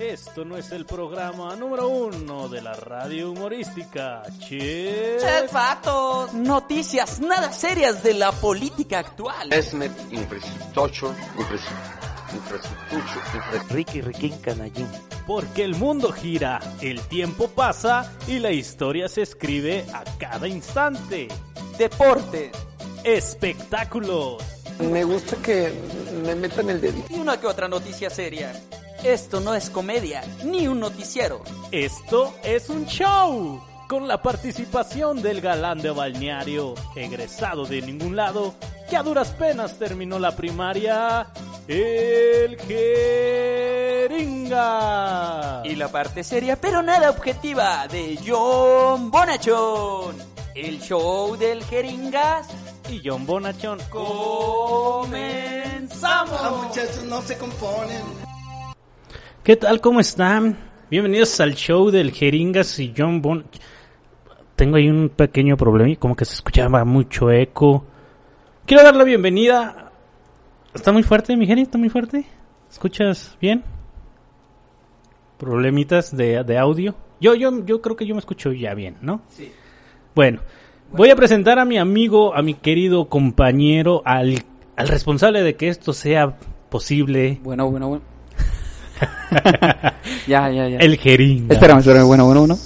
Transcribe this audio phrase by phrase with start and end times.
[0.00, 4.22] Esto no es el programa número uno de la radio humorística.
[4.38, 5.18] Che.
[5.50, 6.32] Fatos.
[6.32, 9.52] Noticias nada serias de la política actual.
[9.52, 11.14] Esmet, impresitocho,
[13.68, 14.88] Ricky Riquín Canallín.
[15.26, 21.28] Porque el mundo gira, el tiempo pasa y la historia se escribe a cada instante.
[21.78, 22.52] Deporte.
[23.04, 24.59] Espectáculos.
[24.80, 25.72] Me gusta que
[26.24, 27.06] me metan el dedito.
[27.10, 28.52] Y una que otra noticia seria.
[29.04, 31.42] Esto no es comedia, ni un noticiero.
[31.70, 33.62] Esto es un show.
[33.88, 38.54] Con la participación del galán de balneario, egresado de ningún lado,
[38.88, 41.26] que a duras penas terminó la primaria,
[41.66, 42.56] el
[44.08, 45.62] Jeringa.
[45.64, 50.16] Y la parte seria, pero nada objetiva, de John Bonachón.
[50.54, 52.46] El show del Jeringas.
[52.90, 53.78] Y John Bonachón.
[53.88, 55.10] ¡Comenzamos!
[56.64, 58.02] muchachos no se componen.
[59.44, 59.80] ¿Qué tal?
[59.80, 60.58] ¿Cómo están?
[60.90, 63.46] Bienvenidos al show del Jeringas y John Bon.
[64.56, 67.84] Tengo ahí un pequeño problema, como que se escuchaba mucho eco.
[68.66, 69.92] Quiero dar la bienvenida.
[70.74, 71.62] ¿Está muy fuerte, mi Jeri?
[71.62, 72.26] ¿Está muy fuerte?
[72.68, 73.62] ¿Escuchas bien?
[75.38, 76.96] ¿Problemitas de, de audio?
[77.20, 79.22] Yo, yo, yo creo que yo me escucho ya bien, ¿no?
[79.28, 79.52] Sí.
[80.14, 80.40] Bueno,
[80.92, 84.42] voy a presentar a mi amigo, a mi querido compañero, al,
[84.76, 86.36] al responsable de que esto sea
[86.68, 88.04] posible, Bueno, bueno, bueno.
[90.26, 90.78] ya, ya, ya.
[90.78, 91.56] el Jeringas.
[91.56, 92.58] Espérame, espérame, bueno, bueno, bueno.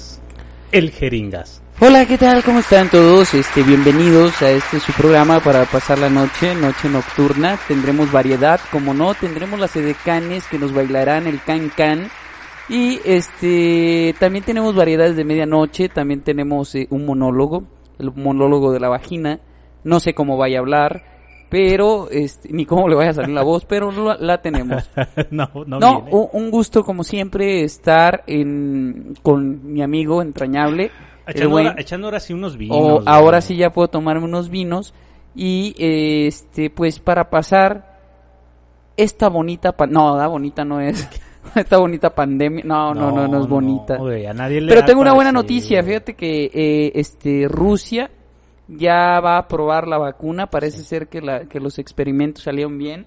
[0.72, 1.62] El Jeringas.
[1.80, 2.42] Hola, ¿qué tal?
[2.44, 3.34] ¿Cómo están todos?
[3.34, 7.58] Este, bienvenidos a este su programa para pasar la noche, noche nocturna.
[7.66, 12.08] Tendremos variedad, como no, tendremos las edecanes que nos bailarán el can can.
[12.68, 17.64] Y este, también tenemos variedades de medianoche, también tenemos eh, un monólogo,
[17.98, 19.40] el monólogo de la vagina.
[19.84, 21.04] No sé cómo vaya a hablar,
[21.50, 24.90] pero este, ni cómo le vaya a salir la voz, pero la, la tenemos.
[25.30, 30.90] no, no, No, un, un gusto como siempre estar en, con mi amigo entrañable.
[31.26, 32.76] Echando, ahora, echando ahora sí unos vinos.
[32.78, 33.02] o güey.
[33.06, 34.92] ahora sí ya puedo tomarme unos vinos
[35.34, 37.98] y este pues para pasar
[38.96, 41.08] esta bonita pa- no, da bonita no es.
[41.54, 42.64] esta bonita pandemia.
[42.64, 43.94] No, no, no, no, es bonita.
[43.96, 48.10] a nadie le Pero tengo una buena noticia, fíjate que eh, este Rusia
[48.68, 53.06] ya va a probar la vacuna, parece ser que, la, que los experimentos salieron bien,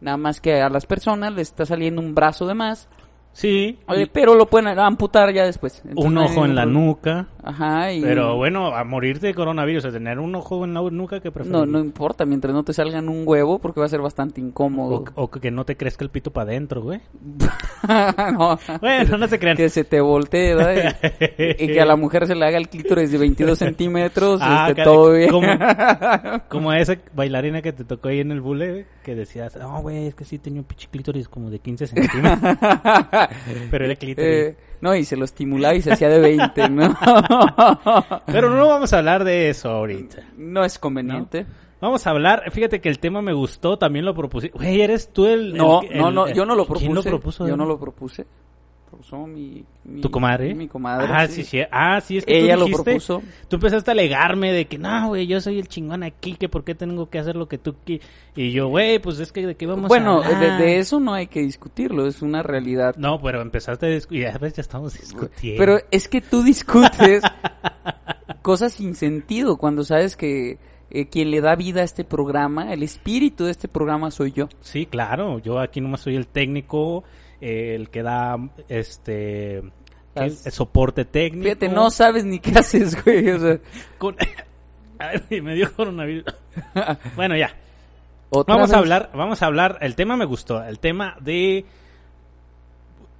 [0.00, 2.88] nada más que a las personas les está saliendo un brazo de más,
[3.34, 5.82] Sí, Oye, pero lo pueden amputar ya después.
[5.84, 7.26] Entonces, un ojo en la nuca.
[7.46, 8.00] Ajá, y...
[8.00, 11.52] Pero bueno, a morir de coronavirus, a tener un ojo en la nuca que prefieres.
[11.52, 15.04] No, no importa, mientras no te salgan un huevo, porque va a ser bastante incómodo.
[15.14, 17.00] O, o que no te crezca el pito para adentro, güey.
[18.32, 19.56] no, Bueno, no se crean.
[19.56, 20.96] que se te voltee, ¿verdad?
[21.38, 24.68] Y, y que a la mujer se le haga el clítoris de 22 centímetros, Ah,
[24.70, 25.28] este, todo bien.
[25.30, 25.46] Como,
[26.48, 30.06] como a esa bailarina que te tocó ahí en el bule, que decías, no, güey,
[30.06, 32.56] es que sí tenía un pinche clítoris como de 15 centímetros.
[33.70, 34.30] Pero era clítoris.
[34.30, 36.94] Eh, no, y se lo estimulaba y se hacía de 20, ¿no?
[38.26, 40.22] Pero no vamos a hablar de eso ahorita.
[40.36, 41.46] no es conveniente.
[41.80, 44.48] Vamos a hablar, fíjate que el tema me gustó, también lo propuse.
[44.48, 45.54] Güey, eres tú el...
[45.54, 46.86] No, el- no, no, yo no lo propuse.
[46.86, 47.46] ¿Quién lo propuso?
[47.46, 48.26] Yo no lo propuse.
[49.10, 50.54] Propuso mi, mi- ¿Tu comadre?
[50.54, 51.06] Mi comadre.
[51.10, 51.60] Ah, sí, sí.
[51.70, 53.22] Ah, sí, es que Ella tú lo propuso.
[53.48, 56.64] Tú empezaste a alegarme de que, no, güey, yo soy el chingón aquí, que por
[56.64, 58.00] qué tengo que hacer lo que tú qui-".
[58.34, 60.60] Y yo, güey, pues es que de qué vamos Bueno, a de, hablar.
[60.60, 62.96] de eso no hay que discutirlo, es una realidad.
[62.96, 65.58] No, pero empezaste a discutir, ya ya estamos discutiendo.
[65.58, 67.22] Pero es que tú discutes
[68.42, 70.58] cosas sin sentido cuando sabes que
[70.90, 74.48] eh, quien le da vida a este programa, el espíritu de este programa soy yo.
[74.60, 77.04] Sí, claro, yo aquí nomás soy el técnico,
[77.40, 78.36] eh, el que da,
[78.68, 79.62] este,
[80.14, 80.20] ¿qué?
[80.20, 81.44] Las- el soporte técnico.
[81.44, 83.28] Fíjate, no sabes ni qué haces, güey.
[83.30, 83.58] O sea,
[83.98, 84.16] Con...
[84.98, 86.24] Ay, me dio coronavirus.
[87.16, 87.54] bueno, ya.
[88.30, 88.74] Vamos a vez.
[88.74, 91.64] hablar, vamos a hablar, el tema me gustó, el tema de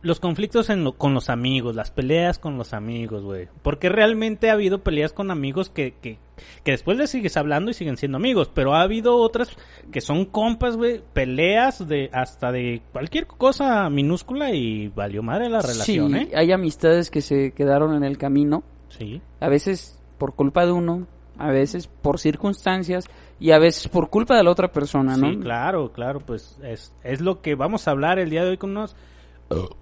[0.05, 3.49] los conflictos en lo- con los amigos, las peleas con los amigos, güey.
[3.63, 6.19] Porque realmente ha habido peleas con amigos que, que,
[6.63, 9.57] que después les sigues hablando y siguen siendo amigos, pero ha habido otras
[9.91, 15.61] que son compas, güey, peleas de hasta de cualquier cosa minúscula y valió madre la
[15.63, 16.31] relación, sí, ¿eh?
[16.37, 19.21] hay amistades que se quedaron en el camino, Sí.
[19.41, 21.07] a veces por culpa de uno,
[21.39, 23.07] a veces por circunstancias
[23.41, 25.31] y a veces por culpa de la otra persona, ¿no?
[25.31, 28.57] Sí, claro, claro, pues es, es lo que vamos a hablar el día de hoy
[28.59, 28.95] con unas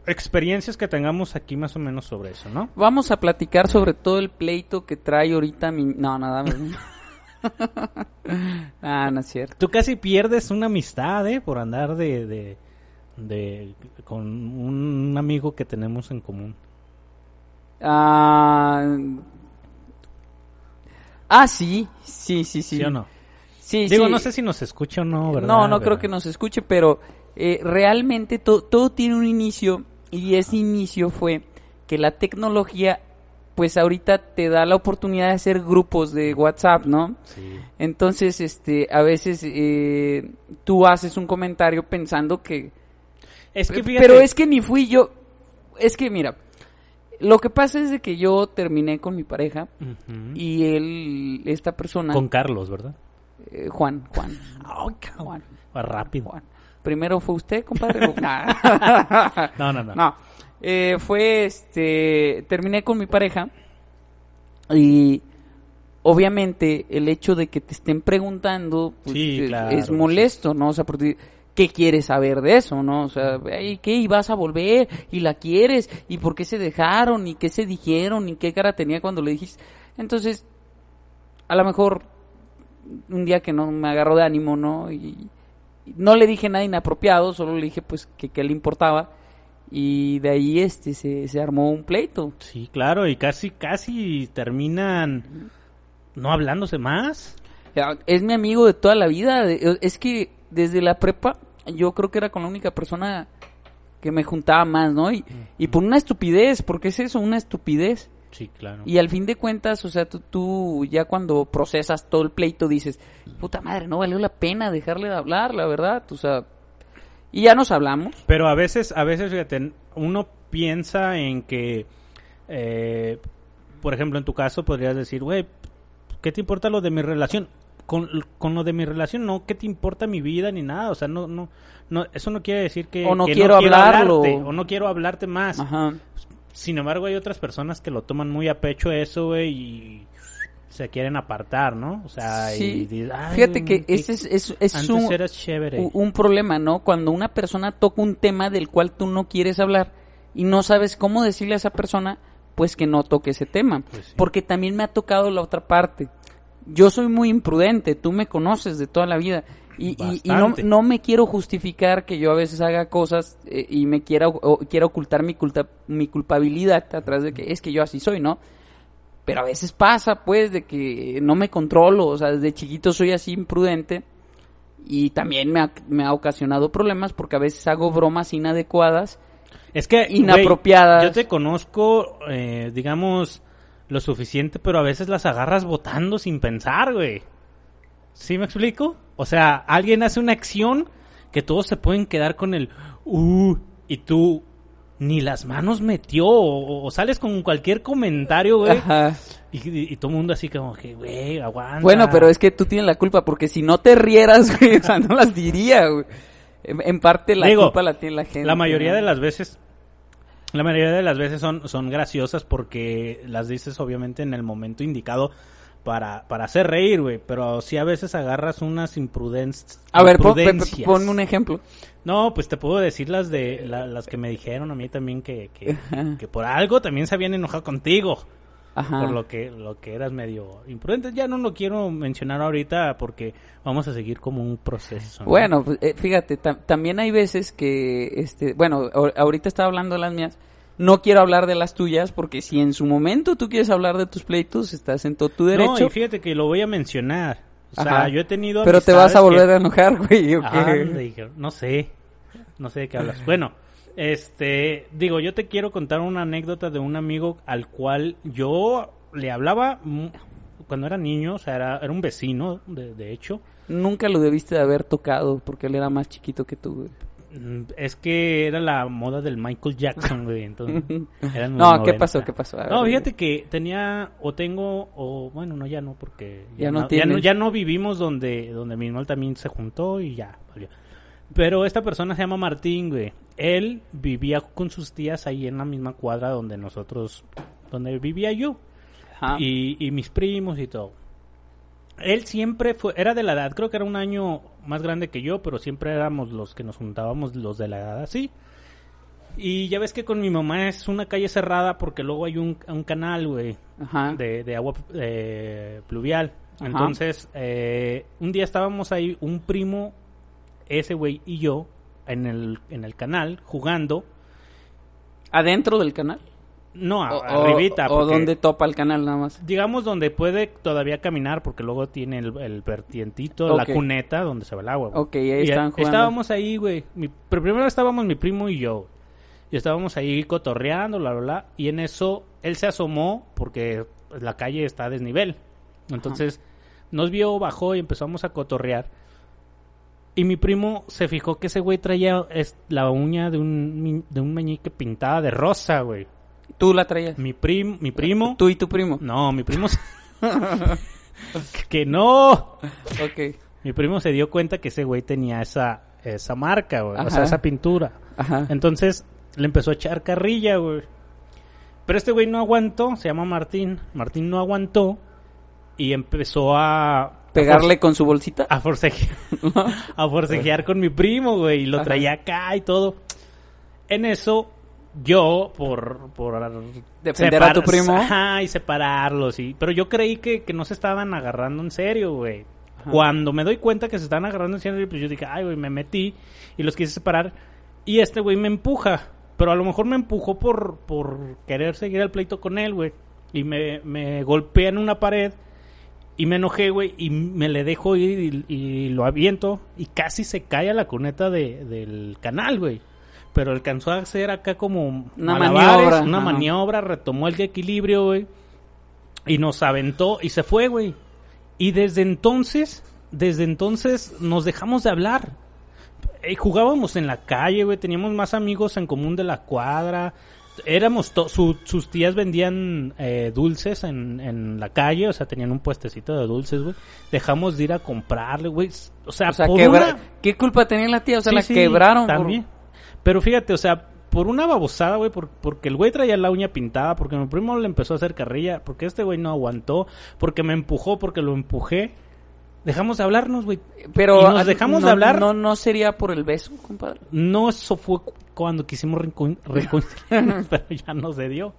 [0.07, 2.69] experiencias que tengamos aquí más o menos sobre eso, ¿no?
[2.77, 5.85] Vamos a platicar sobre todo el pleito que trae ahorita mi...
[5.85, 6.55] No, nada más.
[8.83, 9.57] ah, no es cierto.
[9.59, 11.41] Tú casi pierdes una amistad, ¿eh?
[11.41, 12.57] Por andar de, de,
[13.17, 13.75] de-
[14.05, 16.55] con un amigo que tenemos en común.
[17.81, 18.97] Ah,
[21.29, 22.77] ah, sí, sí, sí, sí.
[22.77, 23.07] ¿Sí o no?
[23.61, 24.11] Sí, Digo, sí.
[24.13, 25.49] no sé si nos escucha o no, ¿verdad?
[25.49, 27.01] No, no creo que nos escuche, pero
[27.37, 31.43] eh, realmente to- todo tiene un inicio y ese inicio fue
[31.87, 33.01] que la tecnología,
[33.55, 37.17] pues ahorita te da la oportunidad de hacer grupos de WhatsApp, ¿no?
[37.25, 37.59] Sí.
[37.79, 40.31] Entonces, este, a veces eh,
[40.65, 42.73] tú haces un comentario pensando que...
[43.55, 44.07] Es que Pe- fíjate...
[44.07, 45.11] Pero es que ni fui yo.
[45.79, 46.37] Es que mira,
[47.21, 49.69] lo que pasa es de que yo terminé con mi pareja
[50.35, 52.95] y él, esta persona, Con Carlos, ¿verdad?
[53.51, 54.31] eh, Juan, Juan,
[54.65, 55.25] Ay, cabrón.
[55.27, 55.43] Juan,
[55.77, 56.27] Va rápido.
[56.31, 56.43] Juan.
[56.83, 58.01] Primero fue usted, compadre.
[59.59, 59.95] No, no, no.
[59.95, 60.15] No,
[60.61, 63.49] eh, fue este, terminé con mi pareja
[64.71, 65.23] y
[66.03, 70.69] obviamente el hecho de que te estén preguntando pues, Sí, es, claro, es molesto, ¿no?
[70.69, 71.17] O sea, porque
[71.55, 73.05] ¿qué quieres saber de eso, no?
[73.05, 73.95] O sea, "Ay, ¿qué?
[73.95, 74.89] ¿Y vas a volver?
[75.11, 75.91] ¿Y la quieres?
[76.09, 77.27] ¿Y por qué se dejaron?
[77.27, 78.29] ¿Y qué se dijeron?
[78.29, 79.63] ¿Y qué cara tenía cuando le dijiste?
[79.99, 80.45] Entonces,
[81.49, 82.03] a lo mejor
[83.09, 84.91] un día que no me agarró de ánimo, ¿no?
[84.91, 85.31] Y, y
[85.87, 89.11] no le dije nada inapropiado, solo le dije pues que qué le importaba
[89.71, 92.33] y de ahí este se, se armó un pleito.
[92.39, 95.51] Sí, claro, y casi, casi terminan
[96.15, 97.37] no hablándose más.
[98.07, 102.11] Es mi amigo de toda la vida, de- es que desde la prepa yo creo
[102.11, 103.27] que era con la única persona
[104.03, 105.11] que me juntaba más, ¿no?
[105.13, 105.25] Y,
[105.59, 108.11] y por una estupidez, porque es eso, una estupidez.
[108.33, 108.83] Sí, claro.
[108.87, 112.67] Y al fin de cuentas, o sea, tú, tú ya cuando procesas todo el pleito
[112.67, 112.99] dices,
[113.39, 116.45] puta madre, no valió la pena dejarle de hablar, la verdad, o sea,
[117.31, 118.15] y ya nos hablamos.
[118.27, 121.87] Pero a veces, a veces, fíjate, uno piensa en que,
[122.49, 123.19] eh,
[123.81, 125.47] por ejemplo, en tu caso podrías decir, güey,
[126.21, 127.49] ¿qué te importa lo de mi relación?
[127.85, 128.09] Con,
[128.39, 130.91] con lo de mi relación, no, ¿qué te importa mi vida ni nada?
[130.91, 131.49] O sea, no, no,
[131.91, 134.19] no, eso no quiere decir que, O no que quiero hablarlo.
[134.19, 135.61] hablarte, o no quiero hablarte más.
[135.61, 135.93] Ajá.
[136.53, 140.07] Sin embargo, hay otras personas que lo toman muy a pecho eso, güey, y
[140.69, 142.03] se quieren apartar, ¿no?
[142.05, 142.65] O sea, Sí.
[142.65, 145.91] y dices, "Ay, Fíjate que ese es, es, es un, chévere.
[145.93, 146.79] un problema, ¿no?
[146.81, 149.93] Cuando una persona toca un tema del cual tú no quieres hablar
[150.35, 152.19] y no sabes cómo decirle a esa persona,
[152.55, 153.83] pues que no toque ese tema.
[153.91, 154.13] Pues sí.
[154.17, 156.09] Porque también me ha tocado la otra parte.
[156.67, 159.45] Yo soy muy imprudente, tú me conoces de toda la vida.
[159.79, 163.67] Y, y- y no, no me quiero justificar que yo a veces haga cosas eh,
[163.69, 167.73] y me quiera, o, quiera ocultar mi, culta, mi culpabilidad atrás de que es que
[167.73, 168.39] yo así soy, ¿no?
[169.25, 173.13] Pero a veces pasa, pues, de que no me controlo, o sea, desde chiquito soy
[173.13, 174.03] así imprudente
[174.87, 179.19] y también me ha, me ha ocasionado problemas porque a veces hago bromas inadecuadas.
[179.75, 181.05] Es que, inapropiadas.
[181.05, 183.43] yo te conozco, eh, digamos,
[183.89, 187.23] lo suficiente, pero a veces las agarras votando sin pensar, güey.
[188.13, 188.97] ¿Sí me explico?
[189.17, 190.89] O sea, alguien hace una acción
[191.31, 192.69] que todos se pueden quedar con el
[193.05, 193.57] uh
[193.89, 194.43] y tú
[194.99, 198.79] ni las manos metió o, o sales con cualquier comentario, güey.
[198.79, 199.17] Ajá.
[199.51, 201.81] Y, y- y todo el mundo así como que, güey, aguanta.
[201.81, 204.83] Bueno, pero es que tú tienes la culpa porque si no te rieras, güey, o
[204.83, 206.05] sea, no las diría, güey.
[206.63, 208.45] En, en parte la Digo, culpa la tiene la gente.
[208.45, 208.97] La mayoría ¿no?
[208.97, 209.59] de las veces,
[210.53, 214.85] la mayoría de las veces son, son graciosas porque las dices obviamente en el momento
[214.85, 215.33] indicado
[215.85, 217.19] para, para hacer reír, güey.
[217.19, 219.81] Pero sí a veces agarras unas imprudencias.
[219.93, 220.87] A ver, imprudencias.
[220.87, 221.61] ponme un ejemplo.
[222.05, 225.23] No, pues te puedo decir las de la- las que me dijeron a mí también
[225.23, 225.77] que, que,
[226.19, 228.19] que por algo también se habían enojado contigo.
[228.75, 229.01] Ajá.
[229.03, 231.13] Por lo que, lo que eras medio imprudente.
[231.13, 235.25] Ya no lo quiero mencionar ahorita porque vamos a seguir como un proceso.
[235.25, 235.29] ¿no?
[235.31, 239.95] Bueno, pues, eh, fíjate, tam- también hay veces que, este, bueno, ahor- ahorita estaba hablando
[239.97, 240.39] de las mías.
[240.79, 244.07] No quiero hablar de las tuyas porque si en su momento tú quieres hablar de
[244.07, 245.73] tus pleitos, estás en todo tu derecho.
[245.81, 247.41] No, y fíjate que lo voy a mencionar.
[247.77, 250.37] O sea, yo he tenido Pero te vas a volver que- a enojar, güey.
[251.37, 251.91] no sé.
[252.59, 253.25] No sé de qué hablas.
[253.25, 253.53] Bueno,
[253.97, 259.31] este, digo, yo te quiero contar una anécdota de un amigo al cual yo le
[259.31, 259.81] hablaba
[260.69, 263.41] cuando era niño, o sea, era, era un vecino, de, de hecho.
[263.69, 266.89] Nunca lo debiste de haber tocado porque él era más chiquito que tú, güey.
[267.35, 270.83] Mm, Es que era la moda del Michael Jackson, güey, entonces.
[271.35, 271.97] eran No, ¿qué 90.
[271.99, 272.25] pasó?
[272.25, 272.59] ¿Qué pasó?
[272.65, 277.05] No, fíjate que tenía o tengo o bueno, no ya no porque Ya no ya
[277.07, 280.69] no, ya no vivimos donde donde mi hermano también se juntó y ya valió.
[281.35, 283.13] Pero esta persona se llama Martín, güey.
[283.39, 287.25] Él vivía con sus tías ahí en la misma cuadra donde nosotros
[287.71, 288.59] donde vivía yo
[289.19, 289.37] Ajá.
[289.39, 290.93] y, y mis primos y todo.
[291.99, 295.23] Él siempre fue, era de la edad, creo que era un año más grande que
[295.23, 298.31] yo, pero siempre éramos los que nos juntábamos los de la edad así.
[299.37, 302.59] Y ya ves que con mi mamá es una calle cerrada porque luego hay un,
[302.69, 303.57] un canal, güey,
[304.19, 306.33] de, de agua eh, pluvial.
[306.57, 306.67] Ajá.
[306.67, 309.95] Entonces, eh, un día estábamos ahí, un primo,
[310.69, 311.67] ese güey y yo,
[312.07, 314.05] en el, en el canal, jugando.
[315.31, 316.21] ¿Adentro del canal?
[316.75, 317.87] No, a- O, o- arribita.
[317.87, 319.45] o porque- donde topa el canal nada más.
[319.47, 324.57] Digamos donde puede todavía caminar, porque luego tiene el, el vertientito, la cuneta donde se
[324.57, 324.89] va el agua.
[324.89, 325.03] güey.
[325.03, 325.77] Ok, ahí Y, eh, jugando.
[325.77, 326.85] Estábamos ahí, güey.
[327.29, 328.87] Pero primero estábamos mi primo y yo.
[329.51, 331.47] Y estábamos ahí cotorreando, bla, bla, bla.
[331.59, 333.85] Y en eso él se asomó porque
[334.19, 335.37] la calle está a desnivel.
[335.91, 336.41] Entonces
[336.91, 338.87] nos vio, bajó y empezamos a cotorrear.
[340.15, 344.21] Y mi primo se fijó que ese güey traía es, la uña de un, de
[344.21, 346.07] un meñique pintada de rosa, güey.
[346.63, 347.19] Tú la traías.
[347.19, 348.37] Mi, prim, mi primo...
[348.39, 348.97] Tú y tu primo.
[349.01, 349.67] No, mi primo...
[349.67, 349.81] se-
[351.69, 352.31] que no.
[352.33, 353.35] Ok.
[353.65, 357.05] Mi primo se dio cuenta que ese güey tenía esa, esa marca, güey.
[357.05, 357.95] O sea, esa pintura.
[358.17, 358.47] Ajá.
[358.49, 359.05] Entonces
[359.35, 360.83] le empezó a echar carrilla, güey.
[361.85, 363.81] Pero este güey no aguantó, se llama Martín.
[363.93, 364.99] Martín no aguantó
[365.77, 367.23] y empezó a...
[367.33, 368.47] Pegarle con su bolsita.
[368.49, 369.11] A forcejear,
[369.97, 371.63] a forcejear con mi primo, güey.
[371.63, 371.87] Y lo Ajá.
[371.87, 372.95] traía acá y todo.
[373.89, 374.53] En eso,
[375.03, 376.11] yo, por...
[376.15, 376.35] por
[377.03, 377.97] Defender a tu primo.
[377.97, 379.39] Ajá, y separarlos.
[379.39, 379.55] Y...
[379.59, 382.45] Pero yo creí que, que no se estaban agarrando en serio, güey.
[382.91, 385.57] Cuando me doy cuenta que se están agarrando en serio, pues yo dije, ay, güey,
[385.57, 386.15] me metí
[386.57, 387.33] y los quise separar.
[387.85, 389.09] Y este güey me empuja.
[389.37, 392.93] Pero a lo mejor me empujó por, por querer seguir el pleito con él, güey.
[393.33, 395.33] Y me, me golpea en una pared.
[396.17, 399.61] Y me enojé, güey, y me le dejo ir y, y lo aviento.
[399.77, 402.81] Y casi se cae a la cuneta de, del canal, güey.
[403.33, 406.25] Pero alcanzó a hacer acá como Una maniobra, Una ajá.
[406.33, 408.27] maniobra, retomó el equilibrio, güey.
[409.27, 410.95] Y nos aventó y se fue, güey.
[411.57, 415.31] Y desde entonces, desde entonces nos dejamos de hablar.
[416.23, 417.77] Eh, jugábamos en la calle, güey.
[417.79, 420.13] Teníamos más amigos en común de la cuadra.
[420.67, 425.61] Éramos su- sus tías vendían eh, dulces en, en la calle, o sea, tenían un
[425.61, 426.75] puestecito de dulces, güey.
[427.11, 428.69] Dejamos de ir a comprarle, güey.
[429.07, 431.19] O sea, O sea, por una- ¿qué culpa tenía la tía?
[431.19, 432.07] O sea, Sí, la sí, quebraron.
[432.07, 432.47] por- También.
[433.03, 436.49] Pero fíjate, o sea, por una babosada, güey, por- porque el güey traía la uña
[436.49, 439.87] pintada, porque mi primo le empezó a hacer carrilla, porque este güey no aguantó,
[440.19, 441.95] porque me empujó, porque lo empujé.
[442.65, 443.59] Dejamos de hablarnos, güey.
[443.93, 445.19] Pero Y nos dejamos no, de hablar.
[445.19, 447.01] No, no sería por el beso, compadre.
[447.11, 451.55] No, eso fue cu- cuando quisimos recon- reconciliarnos, pero ya no se dio.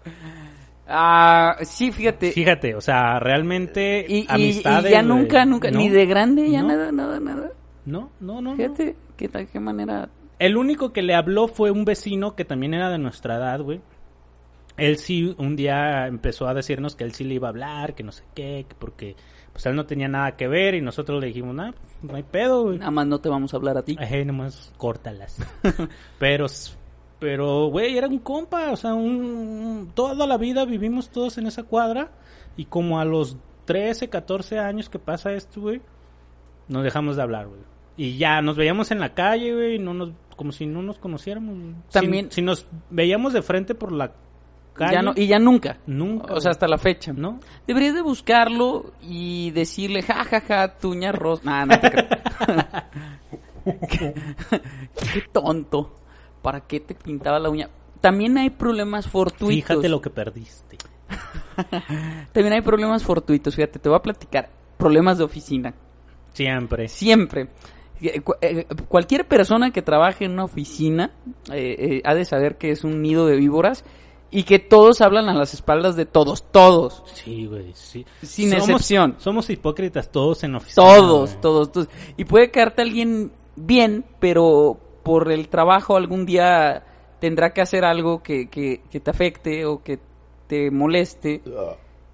[0.88, 2.32] Ah, sí, fíjate.
[2.32, 6.50] Fíjate, o sea, realmente y, y- y amistades, ya nunca, nunca, no, ni de grande,
[6.50, 6.68] ya No.
[6.70, 7.50] nada, nada, nada.
[7.86, 8.42] No, no.
[8.42, 8.56] no.
[8.56, 10.08] Fíjate, ¿qué tal, qué manera?
[10.44, 13.80] El único que le habló fue un vecino que también era de nuestra edad, güey.
[14.76, 18.04] Él sí un día empezó a decirnos que él sí le iba a hablar, que
[18.04, 19.16] no sé qué, que porque
[19.54, 22.24] pues él no tenía nada que ver y nosotros le dijimos, nah, pues, no hay
[22.24, 22.78] pedo, güey.
[22.78, 23.96] Nada más no te vamos a hablar a ti.
[23.98, 25.38] Ajá, nomás córtalas.
[26.20, 26.48] pero,
[27.20, 31.64] pero, güey, era un compa, o sea, un, toda la vida vivimos todos en esa
[31.64, 32.12] cuadra
[32.58, 35.82] y como a los 13, 14 años que pasa esto, güey,
[36.68, 37.62] nos dejamos de hablar, güey.
[37.96, 41.56] Y ya nos veíamos en la calle, güey, no nos, como si no nos conociéramos.
[41.88, 44.12] Si- También- Si, nos veíamos de frente por la
[44.74, 45.78] calle, Ya no, y ya nunca.
[45.86, 46.34] nunca.
[46.34, 47.14] O sea, hasta la fecha.
[47.14, 47.40] ¿no?
[47.68, 51.44] Deberías de buscarlo y decirle, ja, ja, ja, tuña rosa.
[51.46, 52.08] Nah, no te creo.
[53.90, 54.14] qué,
[55.14, 55.96] qué tonto.
[56.42, 57.70] ¿Para qué te pintaba la uña?
[58.02, 59.68] También hay problemas fortuitos.
[59.70, 60.78] Fíjate lo que perdiste.
[62.34, 63.56] También hay problemas fortuitos.
[63.56, 64.50] Fíjate, te voy a platicar.
[64.78, 65.74] Problemas de oficina.
[66.34, 66.90] Siempre.
[66.90, 67.48] Siempre.
[68.04, 71.12] Eh, eh, Cualquier persona que trabaje en una oficina
[71.52, 73.86] eh, eh, ha de saber que es un nido de víboras
[74.30, 77.04] y que todos hablan a las espaldas de todos, todos.
[77.14, 78.06] Sí, güey, sí.
[78.24, 79.16] Sin excepción.
[79.20, 80.84] Somos hipócritas todos en oficina.
[80.84, 81.42] Todos, güey.
[81.42, 81.88] todos, todos.
[82.18, 86.84] Y puede quedarte alguien bien, pero por el trabajo algún día
[87.20, 90.00] tendrá que hacer algo que, que, que te afecte o que
[90.48, 91.42] te moleste.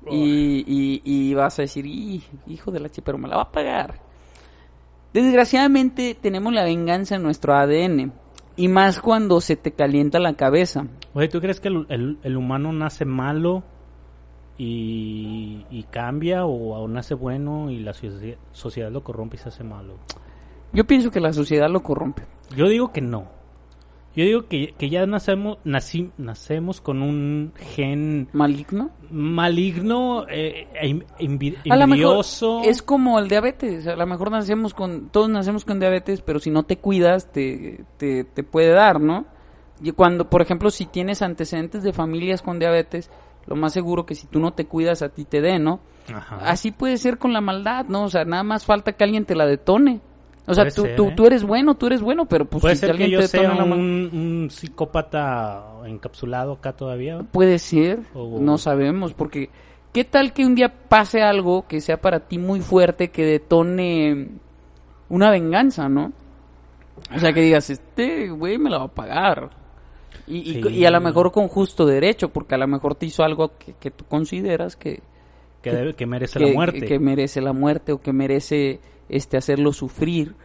[0.10, 3.41] Y, y, y vas a decir, "Ih, hijo de la chi, pero me la va
[3.43, 4.09] a pagar.
[5.13, 8.12] Desgraciadamente tenemos la venganza en nuestro ADN.
[8.56, 10.86] Y más cuando se te calienta la cabeza.
[11.13, 13.63] Oye, ¿tú crees que el, el- el humano nace malo
[14.58, 19.50] y, y cambia o, o nace bueno y la socie- sociedad lo corrompe y se
[19.50, 19.96] hace malo?
[20.74, 22.24] Yo pienso que la sociedad lo corrompe.
[22.56, 23.28] Yo digo que no.
[24.16, 28.89] Yo digo que, que ya nacemos, nací- nacemos con un gen ¿Maligno?
[29.12, 30.68] maligno, eh,
[31.70, 32.62] A mejor envidioso.
[32.63, 36.50] es como el diabetes, a lo mejor nacemos con, todos nacemos con diabetes, pero si
[36.50, 39.25] no te cuidas te, te, te puede dar, ¿no?
[39.82, 43.10] Y cuando, por ejemplo, si tienes antecedentes de familias con diabetes,
[43.48, 45.80] lo más seguro que si tú no te cuidas a ti te dé, ¿no?
[46.13, 46.38] Ajá.
[46.44, 48.04] Así puede ser con la maldad, ¿no?
[48.04, 50.01] O sea, nada más falta que alguien te la detone.
[50.50, 51.13] O sea, tú, ser, tú, ¿eh?
[51.15, 53.38] tú eres bueno, tú eres bueno, pero pues Puede si ser que alguien yo te
[53.38, 57.20] detona sea un, un psicópata encapsulado acá todavía.
[57.32, 59.50] Puede ser, O- no sabemos, porque
[59.94, 64.27] ¿qué tal que un día pase algo que sea para ti muy fuerte, que detone
[65.10, 66.12] una venganza, ¿no?
[67.15, 69.50] O sea, que digas, este güey me la va a pagar.
[70.27, 70.70] Y, y- Sí.
[70.70, 73.74] y a lo mejor con justo derecho, porque a lo mejor te hizo algo que,
[73.79, 75.01] que tú consideras que,
[75.62, 76.82] Que, debe- que merece que, la muerte.
[76.86, 78.79] que merece la muerte o que merece
[79.10, 80.36] este hacerlo sufrir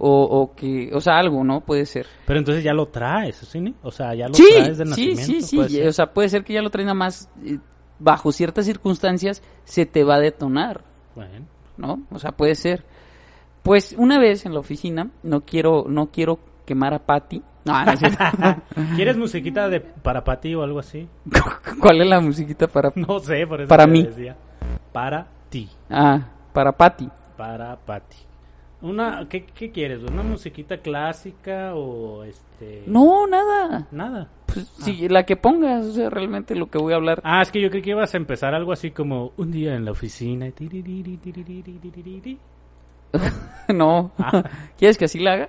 [0.00, 1.60] o, o que, o sea, algo, ¿no?
[1.62, 2.06] Puede ser.
[2.26, 3.74] Pero entonces ya lo traes, ¿sí?
[3.82, 5.22] O sea, ya lo Sí, traes de sí, nacimiento.
[5.24, 5.88] sí, sí, puede ser.
[5.88, 7.58] o sea, puede ser que ya lo traes nada más eh,
[7.98, 10.84] bajo ciertas circunstancias se te va a detonar.
[11.16, 11.46] Bueno.
[11.76, 12.02] ¿no?
[12.12, 12.84] O sea, puede ser.
[13.62, 17.42] Pues una vez en la oficina, no quiero, no quiero quemar a Patty.
[17.64, 17.92] No, no.
[18.96, 21.06] ¿Quieres musiquita de para Pati o algo así?
[21.80, 24.04] ¿Cuál es la musiquita para No sé, por eso Para mí.
[24.04, 24.36] decía.
[24.92, 26.20] Para ti, Ah,
[26.52, 27.08] para Patty.
[27.38, 28.16] Para Pati.
[28.82, 30.02] Una, ¿qué, ¿Qué quieres?
[30.02, 32.84] ¿Una musiquita clásica o este?
[32.86, 33.88] No, nada.
[33.90, 34.28] Nada.
[34.46, 37.20] Pues sí, la que pongas, o sea, realmente lo que voy a hablar.
[37.24, 39.84] Ah, es que yo creí que ibas a empezar algo así como un día en
[39.84, 40.46] la oficina.
[43.74, 44.12] no.
[44.18, 44.44] Ah.
[44.76, 45.48] ¿Quieres que así la haga?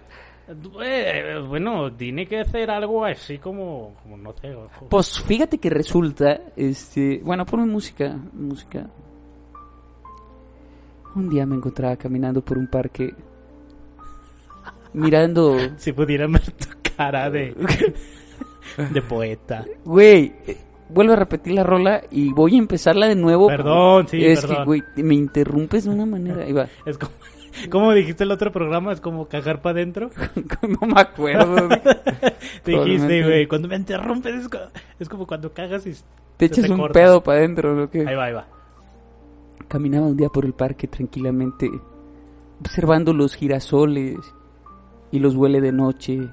[0.84, 4.56] Eh, bueno, tiene que hacer algo así como, como no sé.
[4.90, 8.88] Pues fíjate que resulta, este, bueno, ponme música, música.
[11.20, 13.14] Un día me encontraba caminando por un parque,
[14.94, 17.54] mirando, Si pudieran ver tu cara de,
[18.92, 19.66] de poeta.
[19.86, 20.58] güey, eh,
[20.90, 23.48] vuelvo a repetir la rola y voy a empezarla de nuevo.
[23.48, 24.58] Perdón, sí, es perdón.
[24.58, 26.44] que, güey, me interrumpes de una manera.
[26.44, 26.68] Ahí va.
[26.86, 27.12] Es como,
[27.70, 30.10] como dijiste el otro programa, es como cagar para adentro.
[30.62, 31.68] no me acuerdo.
[32.64, 34.58] Te dijiste, güey, cuando me interrumpes es, co-
[35.00, 35.94] es como cuando cagas y
[36.38, 37.90] Te echas un pedo para adentro, ¿no?
[37.90, 38.08] ¿Qué?
[38.08, 38.48] Ahí va, ahí va.
[39.70, 41.70] Caminaba un día por el parque tranquilamente,
[42.60, 44.18] observando los girasoles,
[45.12, 46.28] y los huele de noche,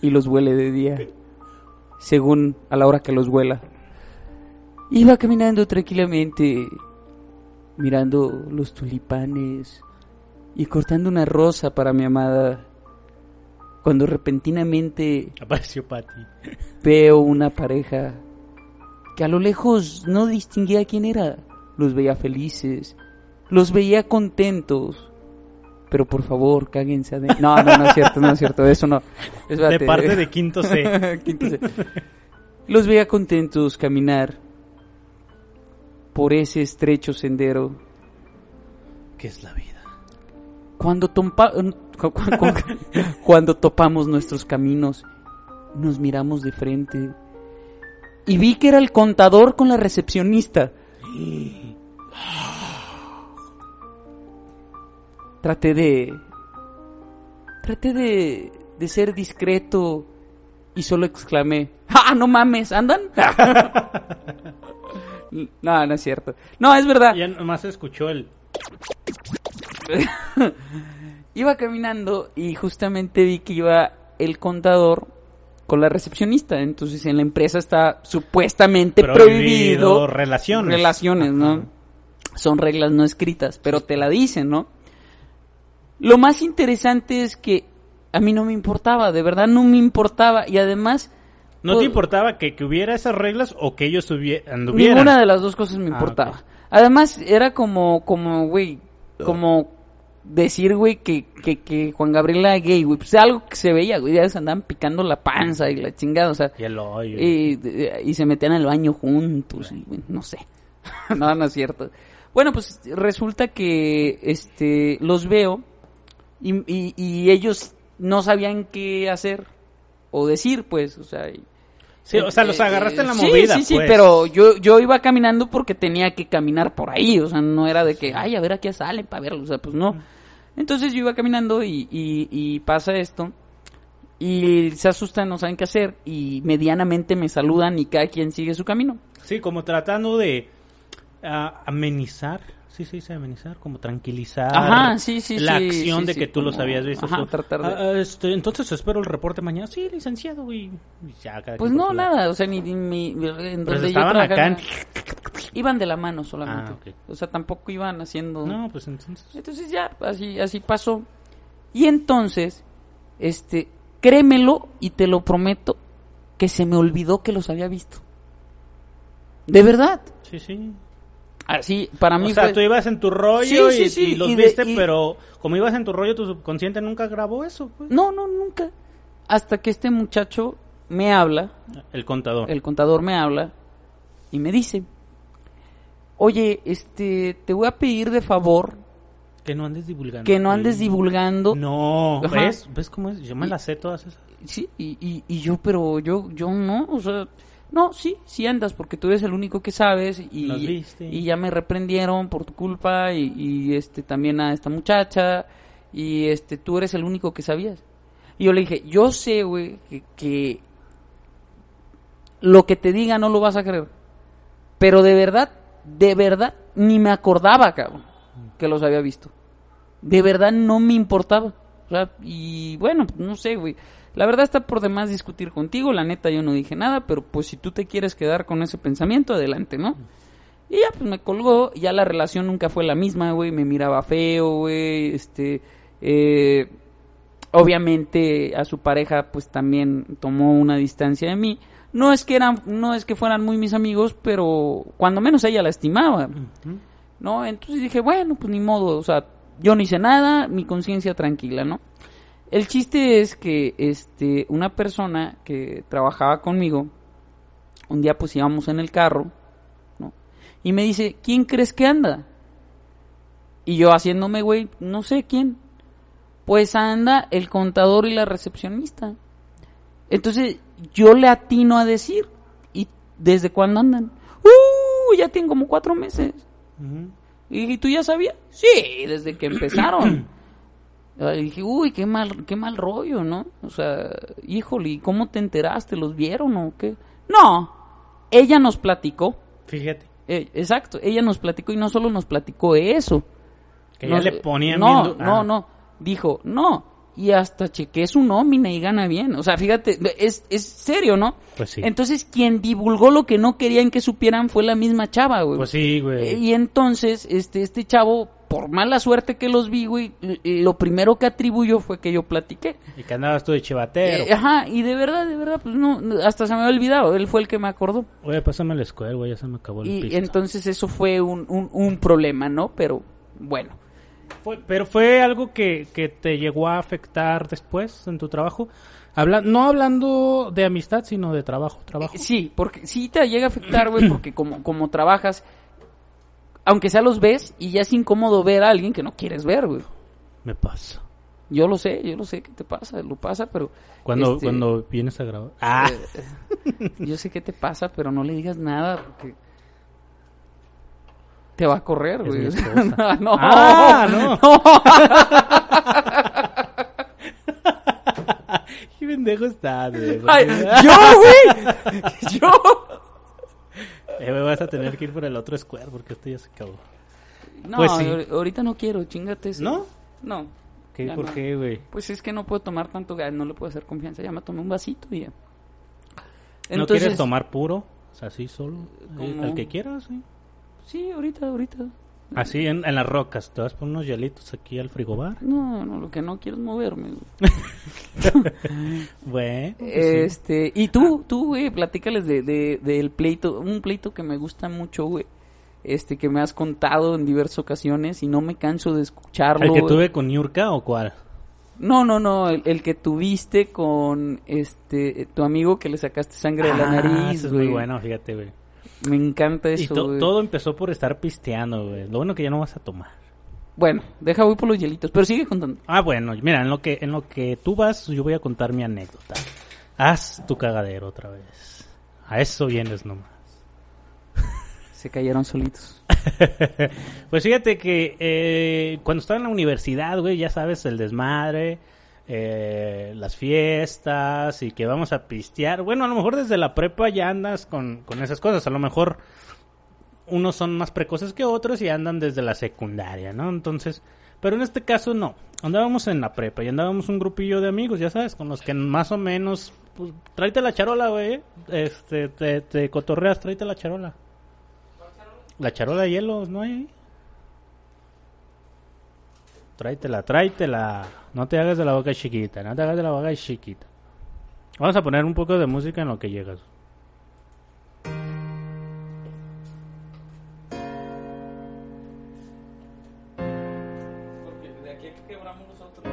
[0.00, 1.08] y los huele de día,
[1.98, 3.60] según a la hora que los huela.
[4.90, 6.68] Iba caminando tranquilamente,
[7.76, 9.82] mirando los tulipanes,
[10.54, 12.68] y cortando una rosa para mi amada,
[13.82, 16.24] cuando repentinamente Apareció Pati.
[16.84, 18.14] veo una pareja
[19.16, 21.36] que a lo lejos no distinguía quién era.
[21.76, 22.96] Los veía felices,
[23.50, 25.10] los veía contentos.
[25.90, 27.38] Pero por favor, cáguense adentro.
[27.40, 29.00] No, no, no es cierto, no es cierto, eso no.
[29.48, 29.86] De Espérate.
[29.86, 31.20] parte de Quinto C.
[31.24, 31.60] Quinto C.
[32.66, 34.34] Los veía contentos caminar
[36.12, 37.76] por ese estrecho sendero.
[39.18, 39.82] ¿Qué es la vida?
[40.78, 41.52] Cuando, tompa-
[41.96, 42.12] cu-
[43.24, 45.04] cuando topamos nuestros caminos,
[45.76, 47.10] nos miramos de frente.
[48.26, 50.72] Y vi que era el contador con la recepcionista.
[55.40, 56.18] Traté de...
[57.62, 60.06] Traté de, de ser discreto
[60.74, 62.72] y solo exclamé, ¡Ah, no mames!
[62.72, 63.02] ¿Andan?
[65.62, 66.34] no, no es cierto.
[66.58, 67.14] No, es verdad.
[67.14, 68.28] Ya nomás escuchó el...
[71.34, 75.08] Iba caminando y justamente vi que iba el contador
[75.66, 76.60] con la recepcionista.
[76.60, 80.76] Entonces en la empresa está supuestamente prohibido, relaciones.
[80.76, 81.64] relaciones, ¿no?
[82.34, 84.66] Son reglas no escritas, pero te la dicen, ¿no?
[86.00, 87.64] Lo más interesante es que
[88.12, 91.10] a mí no me importaba, de verdad no me importaba y además
[91.62, 94.96] ¿No pues, te importaba que, que hubiera esas reglas o que ellos anduvieran?
[94.96, 96.44] Ninguna de las dos cosas me Ah, importaba.
[96.68, 98.78] Además, era como, como, güey,
[99.24, 99.70] como
[100.24, 102.98] decir, güey, que, que, que Juan Gabriel era gay, güey.
[102.98, 106.30] Pues algo que se veía, güey, ya se andaban picando la panza y la chingada,
[106.30, 107.16] o sea, Y el hoyo.
[107.18, 107.58] y,
[108.04, 110.38] y se metían al baño juntos, y, güey, no sé.
[111.16, 111.90] no, no es cierto.
[112.34, 115.62] Bueno, pues resulta que, este, los veo
[116.42, 119.46] y, y, y ellos no sabían qué hacer
[120.10, 121.42] o decir, pues, o sea, y-
[122.02, 123.88] Sí, o sea, los agarraste en la Sí, movida, Sí, sí, pues.
[123.90, 127.82] pero yo, yo iba caminando porque tenía que caminar por ahí, o sea, no era
[127.82, 129.96] de que, ay, a ver a qué salen para verlo, o sea, pues no.
[130.54, 133.32] Entonces yo iba caminando y, y, y pasa esto,
[134.18, 138.54] y se asustan, no saben qué hacer, y medianamente me saludan y cada quien sigue
[138.54, 138.98] su camino.
[139.22, 140.48] Sí, como tratando de
[141.24, 142.40] ah, amenizar.
[142.68, 144.50] Sí, sí, sí, amenizar, como tranquilizar.
[144.52, 147.06] Ajá, sí, sí, La sí, acción sí, de sí, que tú los habías visto.
[147.06, 149.68] ajá, tratar de- "Ah, este, entonces espero el reporte mañana.
[149.68, 153.20] Sí, licenciado, y, y ya, cada Pues no, nada, o sea, ni, ni- ni- en
[153.20, 154.46] Pero donde yo estaban acá.
[154.48, 154.56] en-
[155.52, 158.44] iban de la mano solamente, Ah, o sea, tampoco iban haciendo...
[158.44, 159.24] No, pues entonces.
[159.34, 161.02] Entonces ya, así, así pasó.
[161.72, 162.64] Y entonces,
[163.20, 163.68] este,
[164.00, 165.76] créemelo y te lo prometo
[166.38, 167.98] que se me olvidó que los había visto.
[169.46, 170.00] De verdad.
[170.22, 170.72] Sí, sí.
[171.46, 174.14] Así, para mí O sea, fue- tú ibas en tu rollo Sí, y, sí, y
[174.16, 177.44] los y de- viste, y- pero como ibas en tu rollo, tu subconsciente nunca grabó
[177.44, 177.70] eso.
[177.76, 177.90] Pues.
[177.90, 178.70] No, no, nunca.
[179.28, 180.56] Hasta que este muchacho
[180.88, 181.52] me habla,
[181.92, 182.50] El contador.
[182.50, 183.52] el contador me habla
[184.30, 184.82] y me dice,
[186.16, 188.76] oye, este, te voy a pedir de favor
[189.44, 190.24] Que no andes divulgando.
[190.24, 190.84] que no andes Sí.
[190.84, 191.54] divulgando.
[191.54, 192.34] No, Ajá.
[192.40, 192.68] ¿ves?
[192.74, 193.20] ¿Ves cómo es?
[193.22, 194.22] Yo me las sé todas esas.
[194.46, 197.26] Sí, y, y, y yo, pero yo, yo no, o sea,
[197.74, 201.08] no, sí, sí andas, porque tú eres el único que sabes y, viste.
[201.08, 205.46] y ya me reprendieron por tu culpa y, y, este también a esta muchacha
[205.92, 207.82] y este tú eres el único que sabías.
[208.38, 210.60] Y yo le dije, yo sé, güey, que, que
[212.40, 213.88] lo que te diga no lo vas a creer,
[214.78, 215.50] pero de verdad,
[215.82, 218.04] de verdad, ni me acordaba, cabrón,
[218.56, 219.32] que los había visto.
[220.00, 221.52] De verdad no me importaba.
[221.86, 223.74] O sea, y bueno, no sé, güey.
[224.14, 225.92] La verdad está por demás discutir contigo.
[225.92, 228.78] La neta, yo no dije nada, pero pues si tú te quieres quedar con ese
[228.78, 229.96] pensamiento, adelante, ¿no?
[230.70, 231.72] Y ya, pues me colgó.
[231.74, 233.50] Ya la relación nunca fue la misma, güey.
[233.50, 235.14] Me miraba feo, güey.
[235.14, 235.60] Este.
[236.00, 236.68] eh,
[237.52, 241.58] obviamente a su pareja, pues también tomó una distancia de mí.
[241.92, 245.62] No es que eran, no es que fueran muy mis amigos, pero cuando menos ella
[245.62, 246.28] la estimaba.
[247.20, 247.46] ¿no?
[247.46, 249.26] Entonces dije, bueno, pues ni modo, o sea,
[249.60, 251.80] yo no hice nada, mi conciencia tranquila, ¿no?
[252.54, 256.86] El chiste es que este una persona que trabajaba conmigo
[257.88, 259.32] un día pues íbamos en el carro,
[259.98, 260.12] ¿no?
[260.62, 262.28] Y me dice, "¿Quién crees que anda?"
[263.64, 265.56] Y yo haciéndome, güey, no sé quién.
[266.44, 269.16] Pues anda el contador y la recepcionista.
[270.08, 270.60] Entonces
[270.92, 272.28] yo le atino a decir,
[272.72, 272.86] ¿y
[273.18, 274.12] desde cuándo andan?
[274.44, 275.16] ¡Uh!
[275.18, 276.32] Ya tienen como cuatro meses.
[277.50, 278.36] ¿Y tú ya sabías?
[278.50, 280.28] Sí, desde que empezaron.
[281.18, 283.46] Y dije, uy, qué mal, qué mal rollo, ¿no?
[283.62, 284.10] O sea,
[284.46, 285.96] híjole, ¿y cómo te enteraste?
[285.96, 286.96] ¿Los vieron o qué?
[287.28, 287.72] No,
[288.30, 289.36] ella nos platicó.
[289.66, 290.06] Fíjate.
[290.26, 293.22] Eh, exacto, ella nos platicó y no solo nos platicó eso.
[293.98, 295.44] Que ya Nos- le ponían No, no, ah.
[295.44, 295.66] no.
[296.00, 296.84] Dijo, no.
[297.16, 299.36] Y hasta chequé su nómina y gana bien.
[299.36, 301.36] O sea, fíjate, es, es serio, ¿no?
[301.56, 301.80] Pues sí.
[301.84, 305.58] Entonces, quien divulgó lo que no querían que supieran fue la misma chava, güey.
[305.58, 306.34] Pues sí, Eh, güey.
[306.44, 311.26] Y entonces, este, este chavo, por mala suerte que los vi, güey, lo primero que
[311.26, 312.76] atribuyó fue que yo platiqué.
[312.96, 314.24] Y que andabas tú de chivatero.
[314.24, 317.28] Eh, ajá, y de verdad, de verdad, pues no, hasta se me había olvidado, él
[317.28, 318.04] fue el que me acordó.
[318.24, 320.18] Oye, pásame el escuela, güey, ya se me acabó el Y pisto.
[320.18, 322.72] entonces eso fue un, un, un problema, ¿no?
[322.74, 323.02] Pero
[323.38, 323.70] bueno.
[324.44, 328.68] Fue- pero fue algo que, que te llegó a afectar después en tu trabajo.
[329.16, 331.80] Habla, no hablando de amistad, sino de trabajo.
[331.84, 332.14] trabajo.
[332.14, 335.44] Eh, Sí, porque sí te llega a afectar, güey, porque como, como trabajas,
[336.64, 339.66] aunque sea los ves, y ya es incómodo ver a alguien que no quieres ver,
[339.66, 339.82] güey.
[340.44, 341.00] Me pasa.
[341.50, 343.70] Yo lo sé, yo lo sé que te pasa, lo pasa, pero...
[344.02, 345.50] Cuando, este, cuando vienes a grabar.
[345.60, 345.90] Ah,
[346.98, 349.34] Yo sé qué te pasa, pero no le digas nada porque
[351.56, 352.40] te va a correr, Es güey.
[352.40, 353.16] mi O sea, esposa.
[353.20, 354.08] no, Ah,
[358.98, 360.20] qué pendejo estás, güey.
[360.28, 360.46] Ay,
[360.82, 362.02] yo, güey.
[362.38, 362.50] Yo.
[364.20, 366.48] Eh, güey, vas a tener que ir por el otro square porque esto ya se
[366.50, 366.74] acabó.
[367.68, 368.04] No, Pues sí.
[368.04, 369.62] ahor- ahorita no quiero, chingate eso.
[369.62, 369.86] ¿No?
[370.22, 370.46] No.
[370.94, 371.34] ¿Qué, ¿Por no.
[371.34, 371.80] qué, güey?
[371.90, 374.22] Pues es que no puedo tomar tanto gas, no le puedo hacer confianza.
[374.22, 375.32] Ya me tomé un vasito y ya.
[376.70, 377.84] ¿No quieres tomar puro?
[378.12, 378.76] O sea, así solo.
[379.18, 379.44] Eh, ¿Cómo?
[379.44, 380.22] El que quieras, sí.
[380.84, 381.78] Sí, ahorita, ahorita.
[382.34, 383.52] Así en, en las rocas.
[383.54, 385.36] Te vas por unos hielitos aquí al frigobar.
[385.42, 387.10] No, no, lo que no quiero es moverme.
[389.26, 389.74] Bueno.
[389.78, 389.84] pues sí.
[389.90, 394.68] Este, y tú, tú, güey, platícales de, de, del pleito, un pleito que me gusta
[394.68, 395.26] mucho, güey.
[395.82, 399.66] Este, que me has contado en diversas ocasiones y no me canso de escucharlo.
[399.66, 401.12] ¿El que tuve con Yurka o cuál?
[401.78, 406.68] No, no, no, el, el que tuviste con este tu amigo que le sacaste sangre
[406.68, 408.52] de la Ah, nariz, es muy bueno, fíjate, güey.
[409.08, 412.08] Me encanta Y eso, to- todo empezó por estar pisteando, güey.
[412.08, 413.10] Lo bueno que ya no vas a tomar.
[413.76, 415.80] Bueno, deja voy por los hielitos, pero sigue contando.
[415.86, 418.72] Ah, bueno, mira, en lo que en lo que tú vas, yo voy a contar
[418.72, 419.34] mi anécdota.
[419.96, 421.88] Haz tu cagadero otra vez.
[422.28, 423.28] A eso vienes nomás.
[424.92, 426.02] Se cayeron solitos.
[427.30, 431.78] Pues fíjate que eh, cuando estaba en la universidad, güey, ya sabes, el desmadre,
[432.26, 435.82] eh, las fiestas y que vamos a pistear.
[435.82, 438.66] Bueno, a lo mejor desde la prepa ya andas con, con esas cosas.
[438.66, 439.18] A lo mejor
[440.26, 443.48] unos son más precoces que otros y andan desde la secundaria, ¿no?
[443.48, 444.02] Entonces,
[444.40, 445.34] pero en este caso no.
[445.62, 448.74] Andábamos en la prepa y andábamos un grupillo de amigos, ya sabes, con los que
[448.74, 451.42] más o menos, pues, tráete la charola, güey.
[451.68, 454.14] Este, te, te cotorreas, tráete la charola.
[455.58, 456.88] La charola de hielos, ¿no hay?
[459.76, 461.06] Tráetela, tráetela.
[461.34, 463.86] No te hagas de la boca chiquita, no te hagas de la boca chiquita.
[464.78, 466.60] Vamos a poner un poco de música en lo que llegas.
[474.44, 476.04] Porque de aquí que quebramos nosotros.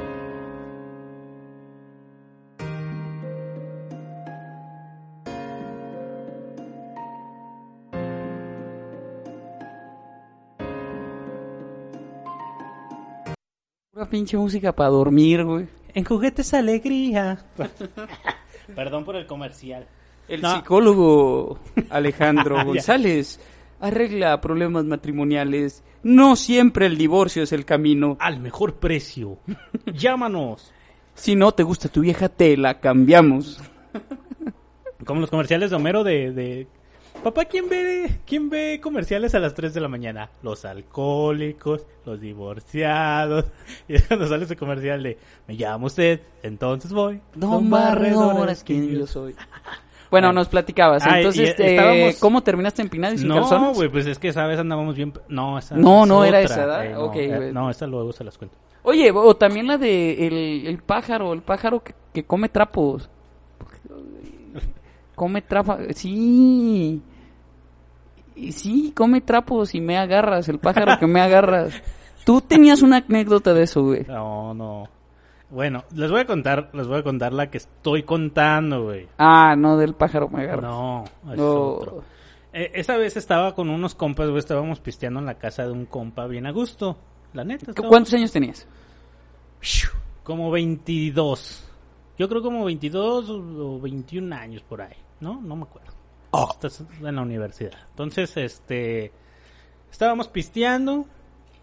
[13.94, 15.68] La pinche música para dormir, güey.
[15.92, 17.44] En juguetes alegría.
[18.74, 19.86] Perdón por el comercial.
[20.28, 20.54] El No.
[20.56, 21.58] psicólogo
[21.90, 22.64] Alejandro Ya.
[22.64, 23.38] González
[23.80, 25.82] arregla problemas matrimoniales.
[26.02, 28.16] No siempre el divorcio es el camino.
[28.18, 29.36] Al mejor precio.
[29.92, 30.72] Llámanos.
[31.14, 33.60] Si no te gusta tu vieja, te la cambiamos.
[35.04, 36.32] Como los comerciales de Homero de...
[36.32, 36.66] de...
[37.22, 40.28] Papá, ¿quién ve, ¿quién ve comerciales a las 3 de la mañana?
[40.42, 43.44] Los alcohólicos, los divorciados.
[43.88, 45.18] Y es cuando sale ese comercial de...
[45.46, 47.20] Me llama usted, entonces voy.
[47.34, 49.34] Don Barredor es quien yo soy.
[50.10, 51.06] Bueno, nos platicabas.
[51.06, 53.76] Ah, Entonces, y eh, estábamos- ¿cómo terminaste empinado y sin No, calzones?
[53.78, 55.10] güey, pues es que esa vez andábamos bien...
[55.28, 56.84] No, esa No, es no era esa, ¿verdad?
[56.84, 58.54] Eh, no, Ok, eh, no, esa luego se las cuento.
[58.82, 63.08] Oye, o también la de el, el pájaro, el pájaro que, que come trapos.
[65.14, 67.00] Come trapos, sí.
[68.36, 71.74] Y Sí, come trapos y me agarras, el pájaro que me agarras.
[72.24, 74.04] Tú tenías una anécdota de eso, güey.
[74.06, 74.88] No, no.
[75.50, 79.08] Bueno, les voy a contar, les voy a contar la que estoy contando, güey.
[79.18, 80.70] Ah, no, del pájaro me agarras.
[80.70, 81.52] No, es No.
[81.64, 82.04] otro.
[82.54, 85.84] Eh, esa vez estaba con unos compas, güey, estábamos pisteando en la casa de un
[85.86, 86.96] compa bien a gusto.
[87.34, 87.70] La neta.
[87.70, 88.66] estábamos- ¿Cuántos años tenías?
[90.22, 91.68] Como 22.
[92.18, 95.40] Yo creo como 22 o 21 años por ahí, ¿no?
[95.40, 95.90] No me acuerdo.
[96.50, 97.72] Estás en la universidad.
[97.90, 99.12] Entonces, este...
[99.90, 101.04] Estábamos pisteando,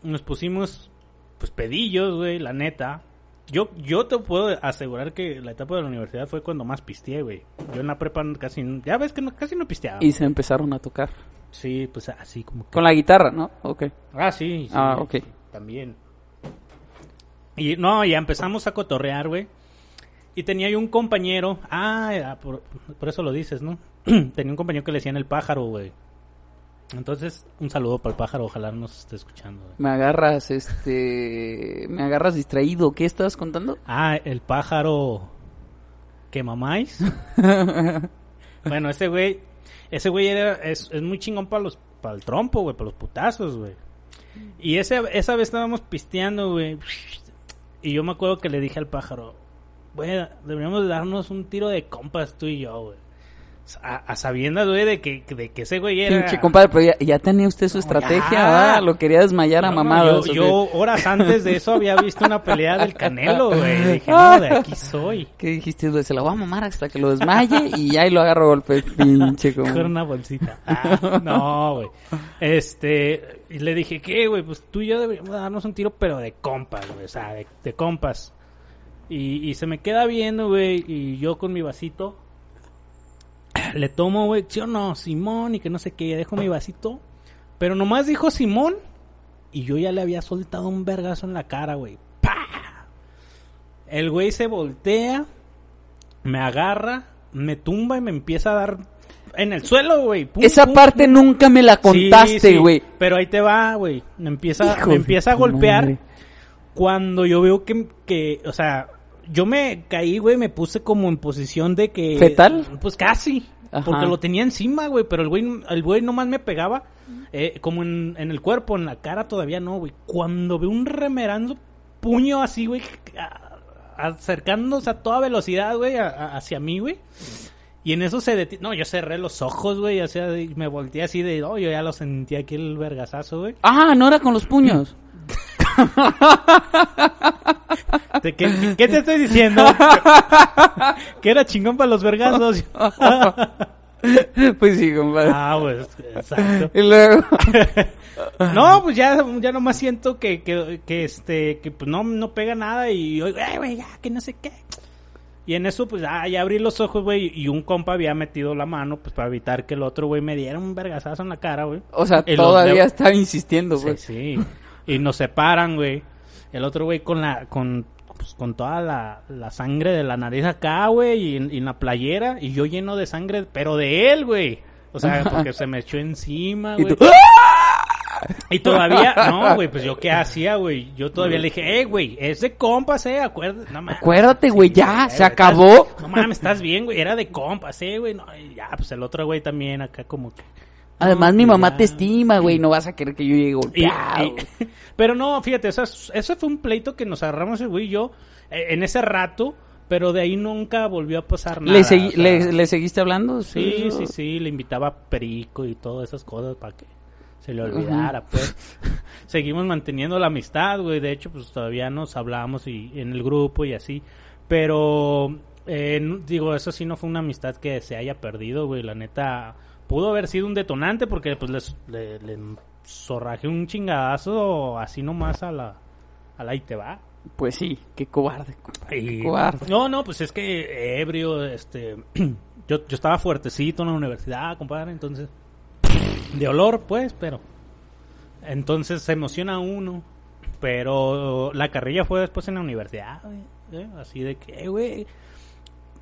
[0.03, 0.91] nos pusimos,
[1.39, 3.01] pues, pedillos, güey, la neta.
[3.51, 7.23] Yo, yo te puedo asegurar que la etapa de la universidad fue cuando más pisteé,
[7.23, 7.41] güey.
[7.73, 9.97] Yo en la prepa casi, ya ves que no- casi no pisteaba.
[10.03, 11.09] Y se empezaron a tocar.
[11.49, 12.69] Sí, pues así como que...
[12.71, 13.49] Con la guitarra, ¿no?
[13.63, 13.85] Ok.
[14.13, 14.67] Ah, sí.
[14.69, 15.11] sí, Ah, ok.
[15.13, 15.95] sí, también.
[17.55, 19.47] Y no, ya empezamos a cotorrear, güey.
[20.39, 21.59] Y tenía yo un compañero.
[21.69, 22.61] Ah, por,
[22.97, 23.77] por eso lo dices, ¿no?
[24.05, 25.91] tenía un compañero que le decían el pájaro, güey.
[26.95, 28.45] Entonces, un saludo para el pájaro.
[28.45, 29.61] Ojalá nos esté escuchando.
[29.61, 29.75] güey.
[29.79, 31.87] Me agarras, este...
[31.89, 32.93] Me agarras distraído.
[32.93, 33.79] ¿Qué estabas contando?
[33.85, 35.29] Ah, el pájaro
[36.31, 37.03] que mamáis.
[38.63, 39.41] bueno, ese güey,
[39.91, 42.93] ese güey era, es, es muy chingón para los, para el trompo, güey, para los
[42.93, 43.73] putazos, güey.
[44.57, 46.79] Y ese, esa vez estábamos pisteando, güey.
[47.81, 49.35] Y yo me acuerdo que le dije al pájaro,
[49.93, 52.97] güey, deberíamos de darnos un tiro de compas tú y yo, güey.
[53.83, 56.21] A, a sabiendas, güey, de que, de que ese güey era...
[56.21, 58.23] Pinche compadre, pero ya, ya tenía usted su estrategia.
[58.31, 58.81] ¿verdad?
[58.81, 60.25] Lo quería desmayar a no, mamadas.
[60.25, 63.83] yo, ¿o yo horas antes de eso había visto una pelea del Canelo, güey.
[63.93, 65.25] Dije, no, de aquí soy.
[65.25, 65.31] qué?
[65.37, 65.89] ¿Qué dijiste?
[65.89, 66.03] güey?
[66.03, 68.47] Se la voy a mamar hasta que lo desmaye y ya y lo agarro a
[68.47, 69.71] golpes, pinche como...
[69.71, 70.57] Con una bolsita.
[70.65, 71.89] Ah, no, güey.
[72.39, 74.41] Este, y le dije, ¿qué, güey?
[74.41, 77.05] Pues tú y yo deberíamos darnos un tiro, pero de compas, güey.
[77.05, 78.33] O sea, de, de compas.
[79.09, 80.83] Y, y se me queda viendo, güey.
[80.87, 82.15] Y yo con mi vasito.
[83.73, 84.45] Le tomo, güey.
[84.47, 84.95] ¿Sí o no?
[84.95, 85.55] Simón.
[85.55, 86.15] Y que no sé qué.
[86.15, 86.99] Dejo mi vasito.
[87.57, 88.75] Pero nomás dijo Simón.
[89.51, 91.97] Y yo ya le había soltado un vergazo en la cara, güey.
[92.21, 92.85] ¡Pah!
[93.87, 95.25] El güey se voltea.
[96.23, 97.07] Me agarra.
[97.33, 98.77] Me tumba y me empieza a dar
[99.35, 100.29] en el suelo, güey.
[100.39, 101.13] Esa pum, parte pum.
[101.13, 102.81] nunca me la contaste, sí, güey.
[102.97, 104.03] Pero ahí te va, güey.
[104.17, 105.99] Me empieza, Hijo me empieza a golpear madre.
[106.73, 108.87] cuando yo veo que, que, o sea,
[109.31, 112.17] yo me caí, güey, me puse como en posición de que...
[112.17, 112.65] ¿Fetal?
[112.81, 113.45] Pues casi.
[113.71, 113.85] Ajá.
[113.85, 116.83] Porque lo tenía encima, güey, pero el güey, el güey nomás me pegaba
[117.31, 119.93] eh, como en, en el cuerpo, en la cara todavía no, güey.
[120.07, 121.55] Cuando veo un remerando
[121.99, 122.81] puño así, güey,
[123.97, 126.97] acercándose a toda velocidad, güey, a- a- hacia mí, güey.
[127.83, 128.61] Y en eso se detiene.
[128.61, 130.01] No, yo cerré los ojos, güey.
[130.01, 131.43] O sea, me volteé así de.
[131.43, 133.55] Oh, yo ya lo sentí aquí el vergazazo, güey.
[133.63, 134.95] Ah, no era con los puños.
[138.23, 139.63] ¿De ¿Qué, te estoy diciendo?
[141.21, 142.63] que era chingón para los vergazos.
[144.59, 145.31] pues sí, compadre.
[145.33, 146.71] ah, pues, exacto.
[146.77, 147.23] Y luego...
[148.53, 152.53] No, pues ya, ya nomás siento que, que, que este, que pues no, no pega
[152.53, 154.51] nada y, oigo, "Ay, güey, ya, que no sé qué.
[155.45, 158.53] Y en eso, pues, ah, ya abrí los ojos, güey, y un compa había metido
[158.55, 161.37] la mano, pues, para evitar que el otro, güey, me diera un vergazazo en la
[161.37, 161.81] cara, güey.
[161.91, 163.97] O sea, todavía de- estaba insistiendo, Sí, güey.
[163.97, 164.39] sí.
[164.89, 166.03] Y nos separan, güey.
[166.51, 167.85] El otro güey con la, con,
[168.17, 171.65] pues, con toda la, la sangre de la nariz acá, güey, y, en- y en
[171.65, 174.59] la playera, y yo lleno de sangre, pero de él, güey.
[174.91, 176.95] O sea, porque se me echó encima, güey.
[176.95, 177.05] tú-
[178.49, 180.91] Y todavía, no, güey, pues yo qué hacía, güey.
[180.95, 183.71] Yo todavía le dije, eh, güey, es de compas, eh, acuérdate.
[183.71, 183.89] No.
[183.91, 185.87] Acuérdate, güey, ya, se acabó.
[186.01, 188.13] No mames, estás bien, güey, era de compas, eh, güey.
[188.15, 188.25] No,
[188.55, 190.41] ya, pues el otro güey también acá como que.
[190.99, 192.59] Además, mi mamá te estima, güey.
[192.59, 194.25] No vas a querer que yo llegue golpeado.
[194.25, 197.85] y- pero no, fíjate, eso, es- eso fue un pleito que nos agarramos el güey
[197.85, 198.11] y yo
[198.51, 199.55] eh, en ese rato,
[199.87, 201.77] pero de ahí nunca volvió a pasar nada.
[201.77, 203.41] ¿Le, segui- o sea, le, le seguiste hablando?
[203.41, 206.85] Sí, sí, sí, le invitaba a perico y todas esas cosas para que
[207.39, 208.55] se le olvidara, pues.
[209.25, 210.99] Seguimos manteniendo la amistad, güey.
[210.99, 214.03] De hecho, pues todavía nos hablamos y en el grupo y así.
[214.49, 215.35] Pero,
[215.67, 218.83] eh, digo, eso sí no fue una amistad que se haya perdido, güey.
[218.83, 219.55] La neta,
[219.89, 222.37] pudo haber sido un detonante porque, pues, les, le, le
[222.85, 225.75] zorrajé un chingadazo así nomás a la,
[226.37, 226.99] a la y te va.
[227.35, 229.65] Pues sí, qué cobarde, compadre, Y- qué cobarde.
[229.67, 231.97] No, no, pues es que ebrio, este,
[232.67, 235.27] yo, yo estaba fuertecito en la universidad, compadre, entonces,
[236.35, 237.41] de olor, pues, pero,
[238.43, 240.03] entonces se emociona uno,
[240.61, 243.21] pero la carrilla fue después en la universidad,
[243.71, 243.87] ¿eh?
[243.97, 245.07] así de que, eh, güey,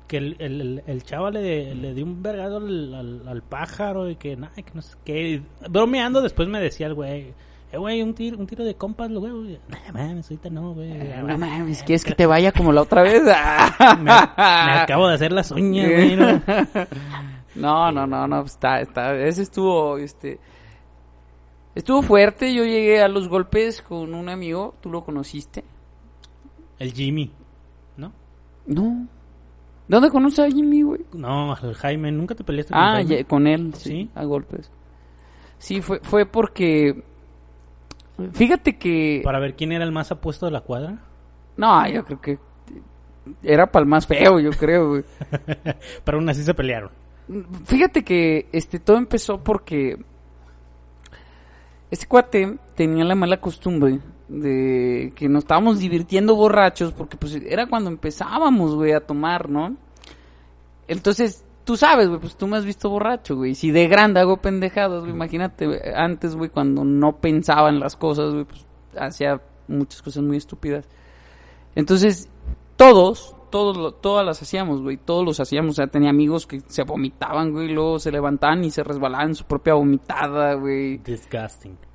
[0.08, 4.36] que el, el, el- le, le dio un vergado al, al- al pájaro y que,
[4.36, 7.32] nada, que no sé qué, bromeando después me decía el güey,
[7.70, 10.90] eh, güey, un tiro, un tiro de compas, güey, güey, nah, mames, ahorita no, güey,
[10.90, 13.22] Eh, No mames, ¿quieres que te vaya como la otra vez?
[13.22, 13.30] me,
[14.02, 16.16] me acabo de hacer las uñas, güey.
[16.16, 16.42] ¿no?
[17.54, 20.38] No, no, no, no, está, está, ese estuvo, este,
[21.74, 25.64] estuvo fuerte, yo llegué a los golpes con un amigo, tú lo conociste,
[26.78, 27.32] El Jimmy,
[27.96, 28.12] ¿no?
[28.66, 29.08] no,
[29.88, 31.00] ¿dónde conoces a Jimmy, güey?
[31.14, 33.16] No, el Jaime, ¿nunca te peleaste con Ah, Jaime?
[33.18, 34.10] ya- con él, sí, ¿Sí?
[34.14, 34.70] a golpes,
[35.58, 37.02] sí, fue, fue porque,
[38.32, 40.98] fíjate que, Para ver quién era el más apuesto de la cuadra.
[41.56, 42.38] no, yo creo que
[43.42, 45.04] era para el más feo, yo creo, güey.
[46.04, 46.90] Pero aún así se pelearon.
[47.66, 49.98] Fíjate que este todo empezó porque
[51.90, 53.98] este cuate tenía la mala costumbre
[54.28, 59.76] de que nos estábamos divirtiendo borrachos porque pues era cuando empezábamos, güey, a tomar, ¿no?
[60.86, 63.54] Entonces, tú sabes, güey, pues tú me has visto borracho, güey.
[63.54, 68.32] Si de grande hago pendejadas, güey, imagínate, antes, güey, cuando no pensaba en las cosas,
[68.32, 68.66] güey, pues
[68.98, 70.86] hacía muchas cosas muy estúpidas.
[71.74, 72.28] Entonces,
[72.76, 75.72] todos, todos, todas las hacíamos, güey, todos los hacíamos.
[75.72, 79.28] O sea, tenía amigos que se vomitaban, güey, y luego se levantaban y se resbalaban
[79.28, 80.98] en su propia vomitada, güey.
[80.98, 81.87] Disgusting.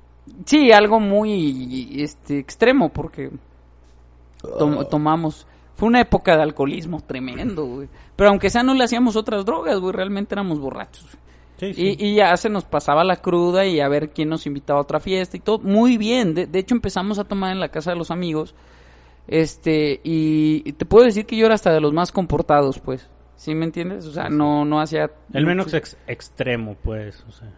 [0.46, 3.30] Sí, algo muy este extremo porque
[4.58, 5.46] tom- tomamos.
[5.76, 7.88] Fue una época de alcoholismo tremendo, güey.
[8.16, 11.06] Pero aunque sea no le hacíamos otras drogas, güey, realmente éramos borrachos.
[11.58, 11.96] Sí, sí.
[11.98, 14.82] Y, y ya se nos pasaba la cruda y a ver quién nos invitaba a
[14.82, 15.58] otra fiesta y todo.
[15.60, 16.34] Muy bien.
[16.34, 18.54] De, de hecho empezamos a tomar en la casa de los amigos.
[19.26, 23.08] Este, y, y te puedo decir que yo era hasta de los más comportados, pues.
[23.36, 24.06] ¿Sí me entiendes?
[24.06, 25.10] O sea, no, no hacía...
[25.32, 27.24] el menos ex- extremo, pues.
[27.28, 27.50] O sea.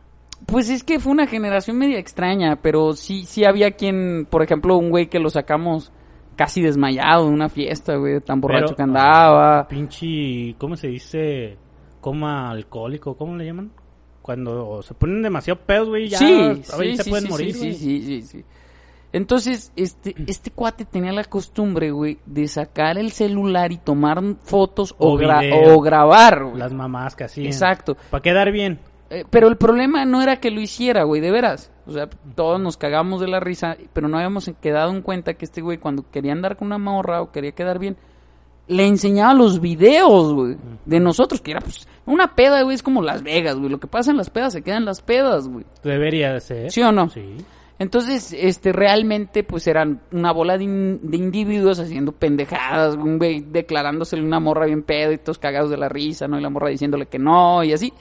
[0.47, 4.77] Pues es que fue una generación media extraña, pero sí, sí había quien, por ejemplo,
[4.77, 5.93] un güey que lo sacamos
[6.37, 9.67] casi desmayado en una fiesta, güey, tan borracho Pero- que andaba.
[9.69, 11.57] Pinche, ¿cómo se dice?
[12.01, 13.73] Coma alcohólico, ¿cómo le llaman?
[14.23, 18.03] Cuando se ponen demasiado pedos, güey, ya sí, sí, se sí, pueden morir, sí, sí,
[18.03, 18.45] sí, sí.
[19.13, 24.95] Entonces, este, este cuate tenía la costumbre, güey, de sacar el celular y tomar fotos
[24.99, 26.59] o, O gra- o grabar, güey.
[26.59, 27.47] Las mamás que hacían.
[27.47, 27.97] Exacto.
[28.11, 28.79] Para quedar bien.
[29.11, 31.71] Eh, pero el problema no era que lo hiciera, güey, de veras.
[31.87, 35.45] O sea, todos nos cagamos de la risa, pero no habíamos quedado en cuenta que
[35.45, 37.97] este güey cuando quería andar con una morra o quería quedar bien,
[38.69, 43.01] le enseñaba los videos, güey, de nosotros, que era pues una peda, güey, es como
[43.01, 43.71] Las Vegas, güey.
[43.71, 45.65] Lo que pasa en las pedas se quedan las pedas, güey.
[45.85, 46.71] Debería de ser.
[46.73, 47.09] ¿Sí o no?
[47.09, 47.37] Sí.
[47.79, 53.43] Entonces, este, realmente, pues eran una bola de, in- de individuos haciendo pendejadas, un güey
[53.43, 56.39] declarándosele una morra bien pedo y todos cagados de la risa, ¿no?
[56.39, 57.93] Y la morra diciéndole que no y así.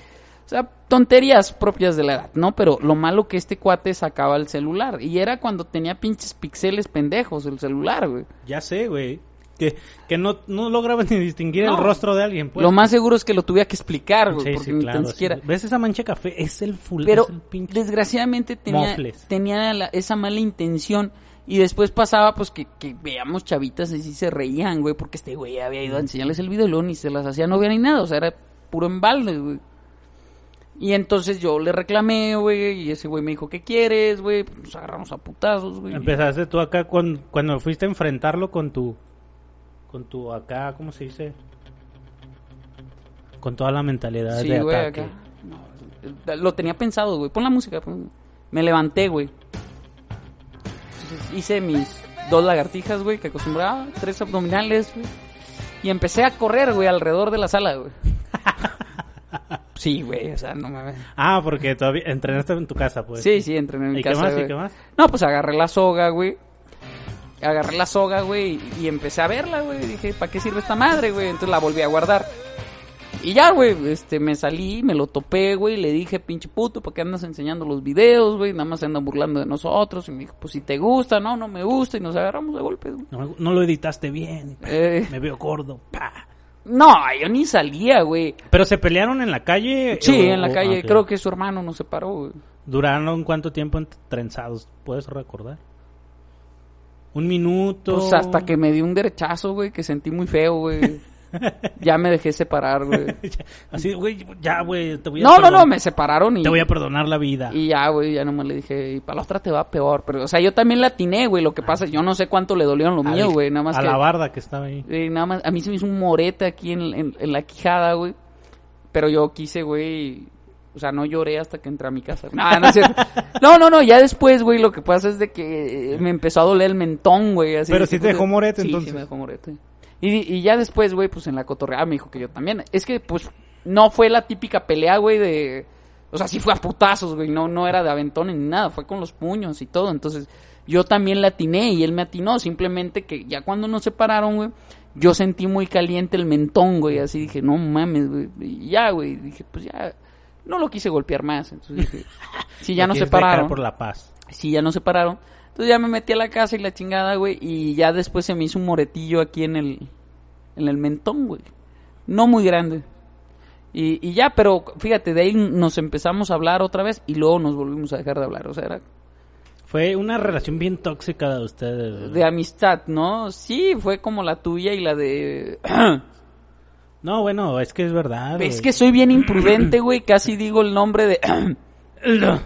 [0.46, 2.56] O sea, tonterías propias de la edad, ¿no?
[2.56, 5.02] Pero lo malo que este cuate sacaba el celular.
[5.02, 8.26] Y era cuando tenía pinches pixeles pendejos el celular, güey.
[8.46, 9.20] Ya sé, güey.
[9.58, 9.76] Que,
[10.10, 11.78] que no, no lograba ni distinguir No.
[11.78, 12.62] el rostro de alguien, pues.
[12.62, 14.98] lo más seguro es que lo tuviera que explicar, güey, Sí, porque sí, ni claro,
[15.00, 15.12] tan sí.
[15.14, 15.40] siquiera...
[15.44, 16.44] ¿Ves esa mancha de café?
[16.44, 17.74] Es el full, Pero el pinche...
[17.74, 19.26] desgraciadamente tenía, Mofles.
[19.28, 21.12] tenía la- esa mala intención.
[21.48, 25.36] Y después pasaba, pues, que, que veamos chavitas y sí se reían, güey, porque este
[25.36, 27.78] güey había ido a enseñarles el video y luego ni se las hacía novia ni
[27.78, 28.36] nada, o sea, era
[28.70, 29.60] puro embalde, güey.
[30.80, 34.44] Y entonces yo le reclamé, güey, y ese güey me dijo, ¿qué quieres, güey?
[34.44, 35.94] Pues nos agarramos a putazos, güey.
[35.94, 38.96] Empezaste tú acá cuando, cuando fuiste a enfrentarlo con tu...
[39.90, 41.34] Con tu acá, ¿cómo se dice?
[43.40, 45.02] Con toda la mentalidad Sí, de güey, ataque.
[45.02, 45.12] acá.
[46.28, 47.30] No, lo tenía pensado, güey.
[47.30, 47.80] Pon la música.
[47.80, 48.10] pon-
[48.52, 49.30] Me levanté, güey.
[51.04, 55.06] Entonces, hice mis dos lagartijas, güey, que acostumbraba, tres abdominales, güey.
[55.84, 57.92] Y empecé a correr, güey, alrededor de la sala, güey.
[59.86, 60.96] Sí, güey, o sea, no mames.
[61.16, 63.22] Ah, porque todavía entrenaste en tu casa, pues.
[63.22, 64.34] Sí, sí, entrené en mi ¿Y qué más?
[64.36, 64.72] ¿Y qué más?
[64.98, 66.36] No, pues agarré la soga, güey.
[67.40, 69.78] Agarré la soga, güey, y empecé a verla, güey.
[69.86, 71.28] Dije, ¿para qué sirve esta madre, güey?
[71.28, 72.26] Entonces la volví a guardar.
[73.22, 76.92] Y ya, güey, este, me salí, me lo topé, güey, le dije, pinche puto, ¿por
[76.92, 78.54] qué andas enseñando los videos, güey?
[78.54, 80.08] Nada más se andan burlando de nosotros.
[80.10, 81.98] Y me dijo, pues si te gusta, no, no me gusta.
[81.98, 83.06] Y nos agarramos de golpes, güey.
[83.12, 84.58] No, no lo editaste bien.
[84.66, 85.80] Eh, Me veo gordo.
[85.92, 86.28] pa.
[86.66, 88.36] No, yo ni salía, güey.
[88.50, 89.98] Pero se pelearon en la calle.
[90.02, 92.32] Sí, o- en la calle, ah, creo que su hermano nos separó, güey.
[92.66, 94.68] ¿Duraron cuánto tiempo en- trenzados?
[94.84, 95.58] ¿Puedes recordar?
[97.14, 97.96] ¿Un minuto?
[98.00, 100.80] Pues hasta que me dio un derechazo, güey, que sentí muy feo, güey.
[101.80, 103.08] ya me dejé separar, güey.
[103.72, 106.44] Así, güey, ya, güey, te voy a No, no, no, me separaron y...
[106.44, 107.52] Te voy a perdonar la vida.
[107.54, 110.04] Y ya, güey, ya nomás le dije, y para la otra te va peor.
[110.06, 111.44] Pero, o sea, yo también la atiné, güey.
[111.44, 113.50] Lo que pasa, yo no sé cuánto le dolieron lo mío, güey.
[113.52, 113.88] Nada más a que...
[113.88, 114.86] la barda que estaba ahí.
[114.90, 117.42] eh, nada más, a mí se me hizo un morete aquí en, en- en la
[117.44, 118.14] quijada, güey.
[118.92, 120.28] Pero yo quise, güey.
[120.74, 122.28] O sea, no lloré hasta que entré a mi casa.
[122.34, 123.02] No, no es cierto.
[123.42, 126.44] No, no, no, ya después, güey, lo que pasa es de que me empezó a
[126.44, 127.58] doler el mentón, güey.
[127.58, 128.90] así Pero sí te dejó puta, morete, sí, entonces.
[128.90, 129.56] Sí, me dejó morete.
[130.02, 132.64] Y, y ya después, güey, pues en la cotorreada me dijo que yo también.
[132.72, 133.30] Es que, pues,
[133.66, 135.66] no fue la típica pelea, güey, de...
[136.12, 137.30] O sea, sí fue a putazos, güey.
[137.30, 138.70] No, no era de aventones ni nada.
[138.70, 139.92] Fue con los puños y todo.
[139.92, 140.30] Entonces,
[140.66, 142.40] yo también le atiné y él me atinó.
[142.40, 144.50] Simplemente que ya cuando nos separaron, güey,
[144.94, 147.00] yo sentí muy caliente el mentón, güey.
[147.00, 148.30] Así dije, no mames, güey.
[148.40, 149.18] Y ya, güey.
[149.18, 149.94] Dije, pues ya...
[150.46, 151.52] No lo quise golpear más.
[151.52, 152.06] Entonces dije,
[152.62, 154.14] si ya nos separaron por la paz.
[154.30, 155.18] sí, ya nos separaron.
[155.56, 157.38] Entonces ya me metí a la casa y la chingada, güey.
[157.40, 159.88] Y ya después se me hizo un moretillo aquí en el,
[160.58, 161.40] en el mentón, güey.
[162.08, 162.84] No muy grande.
[163.72, 167.40] Y, y ya, pero fíjate, de ahí nos empezamos a hablar otra vez y luego
[167.40, 168.50] nos volvimos a dejar de hablar.
[168.50, 168.82] O sea, era
[169.66, 172.12] Fue una relación bien tóxica de ustedes.
[172.12, 173.32] de amistad, ¿no?
[173.32, 175.60] Sí, fue como la tuya y la de...
[177.02, 178.42] No, bueno, es que es verdad.
[178.42, 178.62] es güey.
[178.62, 180.02] que soy bien imprudente, güey.
[180.02, 181.20] Casi digo el nombre de...
[182.04, 182.42] Lo.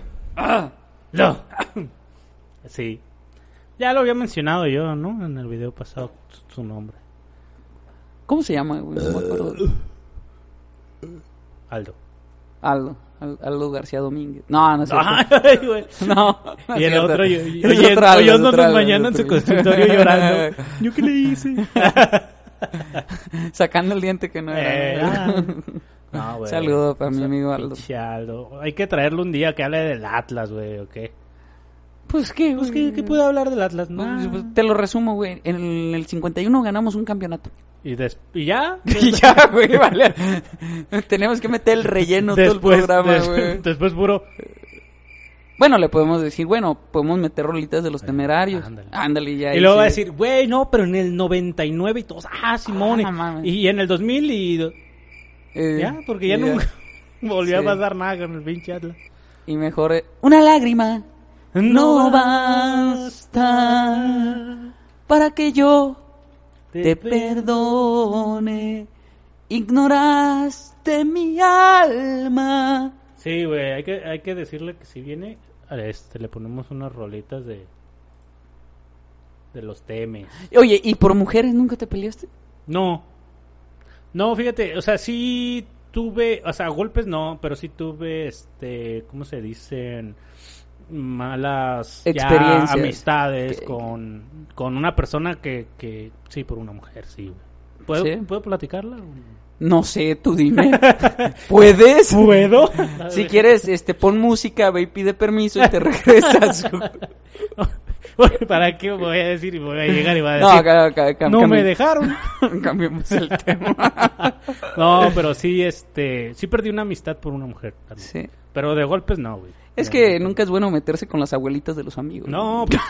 [1.11, 1.37] Lo.
[2.67, 2.99] Sí.
[3.77, 5.25] Ya lo había mencionado yo, ¿no?
[5.25, 6.11] En el video pasado,
[6.49, 6.97] su- nombre.
[8.25, 8.97] ¿Cómo se llama, güey?
[8.97, 9.55] No me acuerdo.
[11.69, 11.93] Aldo.
[12.61, 12.97] Aldo.
[13.21, 14.43] Al- Aldo García Domínguez.
[14.47, 14.83] No, no
[15.67, 15.85] güey.
[16.07, 16.39] No.
[16.77, 17.03] Y el cierto.
[17.13, 19.85] otro, y- Es y- oyendo, otro Aldo, es oyéndonos otro Aldo, mañana en su consultorio
[19.87, 20.57] llorando.
[20.81, 21.55] ¿Yo qué le hice?
[23.53, 25.25] Sacando el diente que no Eh, era.
[25.27, 25.43] ah.
[26.11, 26.49] No, güey.
[26.49, 27.75] Saludo para mi amigo Aldo.
[27.97, 28.59] Aldo.
[28.61, 31.11] Hay que traerlo un día que hable del Atlas, güey, ¿o qué?
[32.09, 32.71] Pues qué, Pues?
[32.71, 33.89] ¿qué, qué puede hablar del Atlas?
[33.89, 34.03] No.
[34.03, 35.41] Pues, pues, te lo resumo, güey.
[35.43, 37.51] En el 51 ganamos un campeonato.
[37.83, 38.79] ¿Y, des- ¿Y ya?
[38.85, 40.13] y ya, güey, vale.
[41.07, 43.57] Tenemos que meter el relleno todo el después, programa, des- güey.
[43.63, 44.23] después puro...
[45.57, 48.65] Bueno, le podemos decir, bueno, podemos meter rolitas de los temerarios.
[48.65, 48.87] ándale.
[48.93, 49.53] Ándale, ya.
[49.53, 53.01] y luego va a decir, güey, no, pero en el 99 y todos, ah, Simón.
[53.05, 54.61] Ah, y en el 2000 y...
[55.55, 56.65] Eh, Ya, porque ya y nunca
[57.21, 57.67] volvió Sí.
[57.67, 58.95] a pasar nada con el pinche Atlas.
[59.47, 61.03] Y mejor, eh, una lágrima
[61.53, 63.39] no basta
[65.07, 65.95] para que yo
[66.71, 68.87] te perdone.
[69.49, 72.93] Ignoraste mi alma.
[73.17, 75.37] Sí, güey, hay que, hay que decirle que si viene,
[75.67, 77.65] a este, le ponemos unas rolitas de...
[79.53, 80.27] De los temes.
[80.55, 82.29] Oye, ¿y por mujeres nunca te peleaste?
[82.67, 83.01] No.
[84.13, 89.25] No, fíjate, o sea, sí tuve, o sea, golpes no, pero sí tuve, este, ¿cómo
[89.25, 90.15] se dicen?
[90.91, 94.23] Malas ya amistades Que- con,
[94.55, 97.31] con una persona que, que, sí, por una mujer, sí.
[97.85, 98.15] ¿Puedo, ¿Sí?
[98.27, 98.97] ¿Puedo platicarla?
[99.59, 100.71] No sé, tú dime.
[101.49, 102.13] ¿Puedes?
[102.13, 102.71] ¿Puedo?
[103.09, 106.69] Si quieres, este, pon música, ve y pide permiso y te regresas.
[108.47, 109.55] ¿Para qué voy a decir?
[109.55, 112.13] Y voy a llegar y voy a no, decir, acá, no me dejaron.
[112.61, 113.75] Cambiemos el tema.
[114.75, 117.73] No, pero sí, este, sí perdí una amistad por una mujer.
[117.87, 118.07] también.
[118.07, 118.29] Sí.
[118.53, 119.51] Pero de golpes no, güey.
[119.79, 122.29] Es que nunca es bueno meterse con las abuelitas de los amigos.
[122.29, 122.81] No, pues,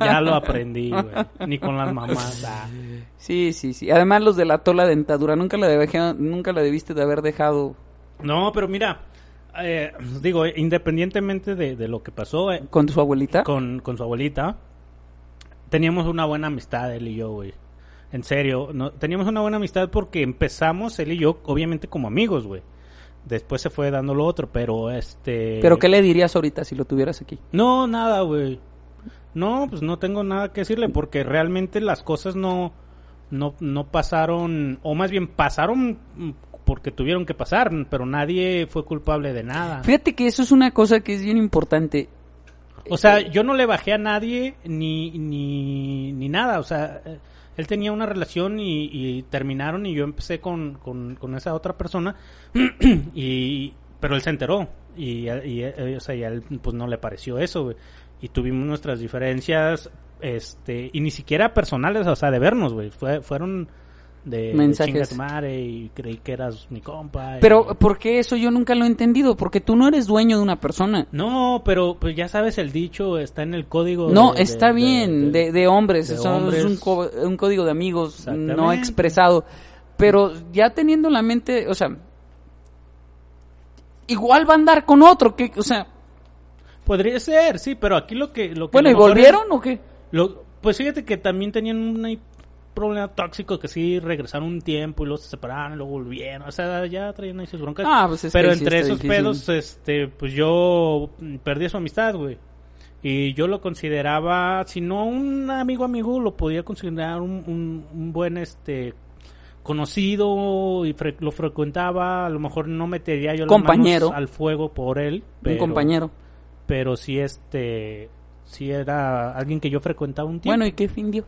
[0.00, 1.04] ya lo aprendí, güey.
[1.46, 2.44] Ni con las mamás.
[2.46, 2.68] ah.
[3.16, 3.90] Sí, sí, sí.
[3.90, 7.74] Además, los de la tola dentadura, nunca la, nunca la debiste de haber dejado
[8.22, 9.02] No, pero mira,
[9.62, 13.42] eh, digo, independientemente de, de lo que pasó eh, con su abuelita.
[13.42, 14.56] con, con su abuelita,
[15.68, 17.54] teníamos una buena amistad, él y yo, güey.
[18.12, 22.46] En serio, no, teníamos una buena amistad porque empezamos, él y yo, obviamente como amigos,
[22.46, 22.62] güey.
[23.26, 25.58] Después se fue dando lo otro, pero este...
[25.60, 27.38] Pero ¿qué le dirías ahorita si lo tuvieras aquí?
[27.50, 28.60] No, nada, güey.
[29.34, 32.72] No, pues no tengo nada que decirle porque realmente las cosas no,
[33.30, 36.30] no, no pasaron, o más bien pasaron mm,
[36.64, 39.82] porque tuvieron que pasar, pero nadie fue culpable de nada.
[39.82, 42.08] Fíjate que eso es una cosa que es bien importante.
[42.88, 47.18] O sea, yo no le bajé a nadie ni, ni, ni nada, o sea, eh,
[47.56, 52.16] él tenía una relación y, terminaron y yo empecé con, con, esa otra persona,
[53.14, 56.86] y, pero él se enteró y, y, eh, o sea, y a él pues no
[56.86, 57.74] le pareció eso.
[58.20, 59.90] Y tuvimos nuestras diferencias,
[60.20, 63.68] este, y ni siquiera personales, o sea, de vernos, güey, Fue, fueron
[64.26, 64.92] de Mensajes.
[64.92, 67.38] chinga tu madre y creí que eras mi compa.
[67.38, 69.36] y- Pero ¿por qué eso yo nunca lo he entendido?
[69.36, 71.06] Porque tú no eres dueño de una persona.
[71.12, 74.10] No, pero pues ya sabes, el dicho está en el código.
[74.10, 76.58] No, de- está de- bien, de- hombres, eso hombres.
[76.60, 79.44] es un, co- un código de amigos no expresado.
[79.96, 81.88] Pero ya teniendo la mente, o sea,
[84.08, 85.86] igual va a andar con otro, que, o sea,
[86.84, 88.54] Podría ser, sí, pero aquí lo que...
[88.54, 89.80] Lo que Bueno, ¿y volvieron o qué?
[90.12, 92.06] Lo, pues fíjate que también tenían un
[92.76, 96.46] problema tóxico que sí regresaron un tiempo y luego se separaron y luego volvieron.
[96.48, 97.84] O sea, ya traían ahí sus broncas.
[97.88, 99.08] Ah, pues es Pero entre esos difícil.
[99.10, 101.10] pedos, este, pues yo
[101.42, 102.38] perdí su amistad, güey.
[103.02, 108.12] Y yo lo consideraba, si no un amigo amigo, lo podía considerar un, un, un
[108.12, 108.94] buen, este,
[109.62, 112.26] conocido y fre- lo frecuentaba.
[112.26, 114.06] A lo mejor no metería yo las Compañero.
[114.06, 115.22] manos al fuego por él.
[115.42, 116.10] Pero, Un compañero.
[116.66, 118.08] Pero sí, este,
[118.44, 120.50] sí era alguien que yo frecuentaba un tiempo.
[120.56, 121.24] Bueno, ¿y qué fin dio?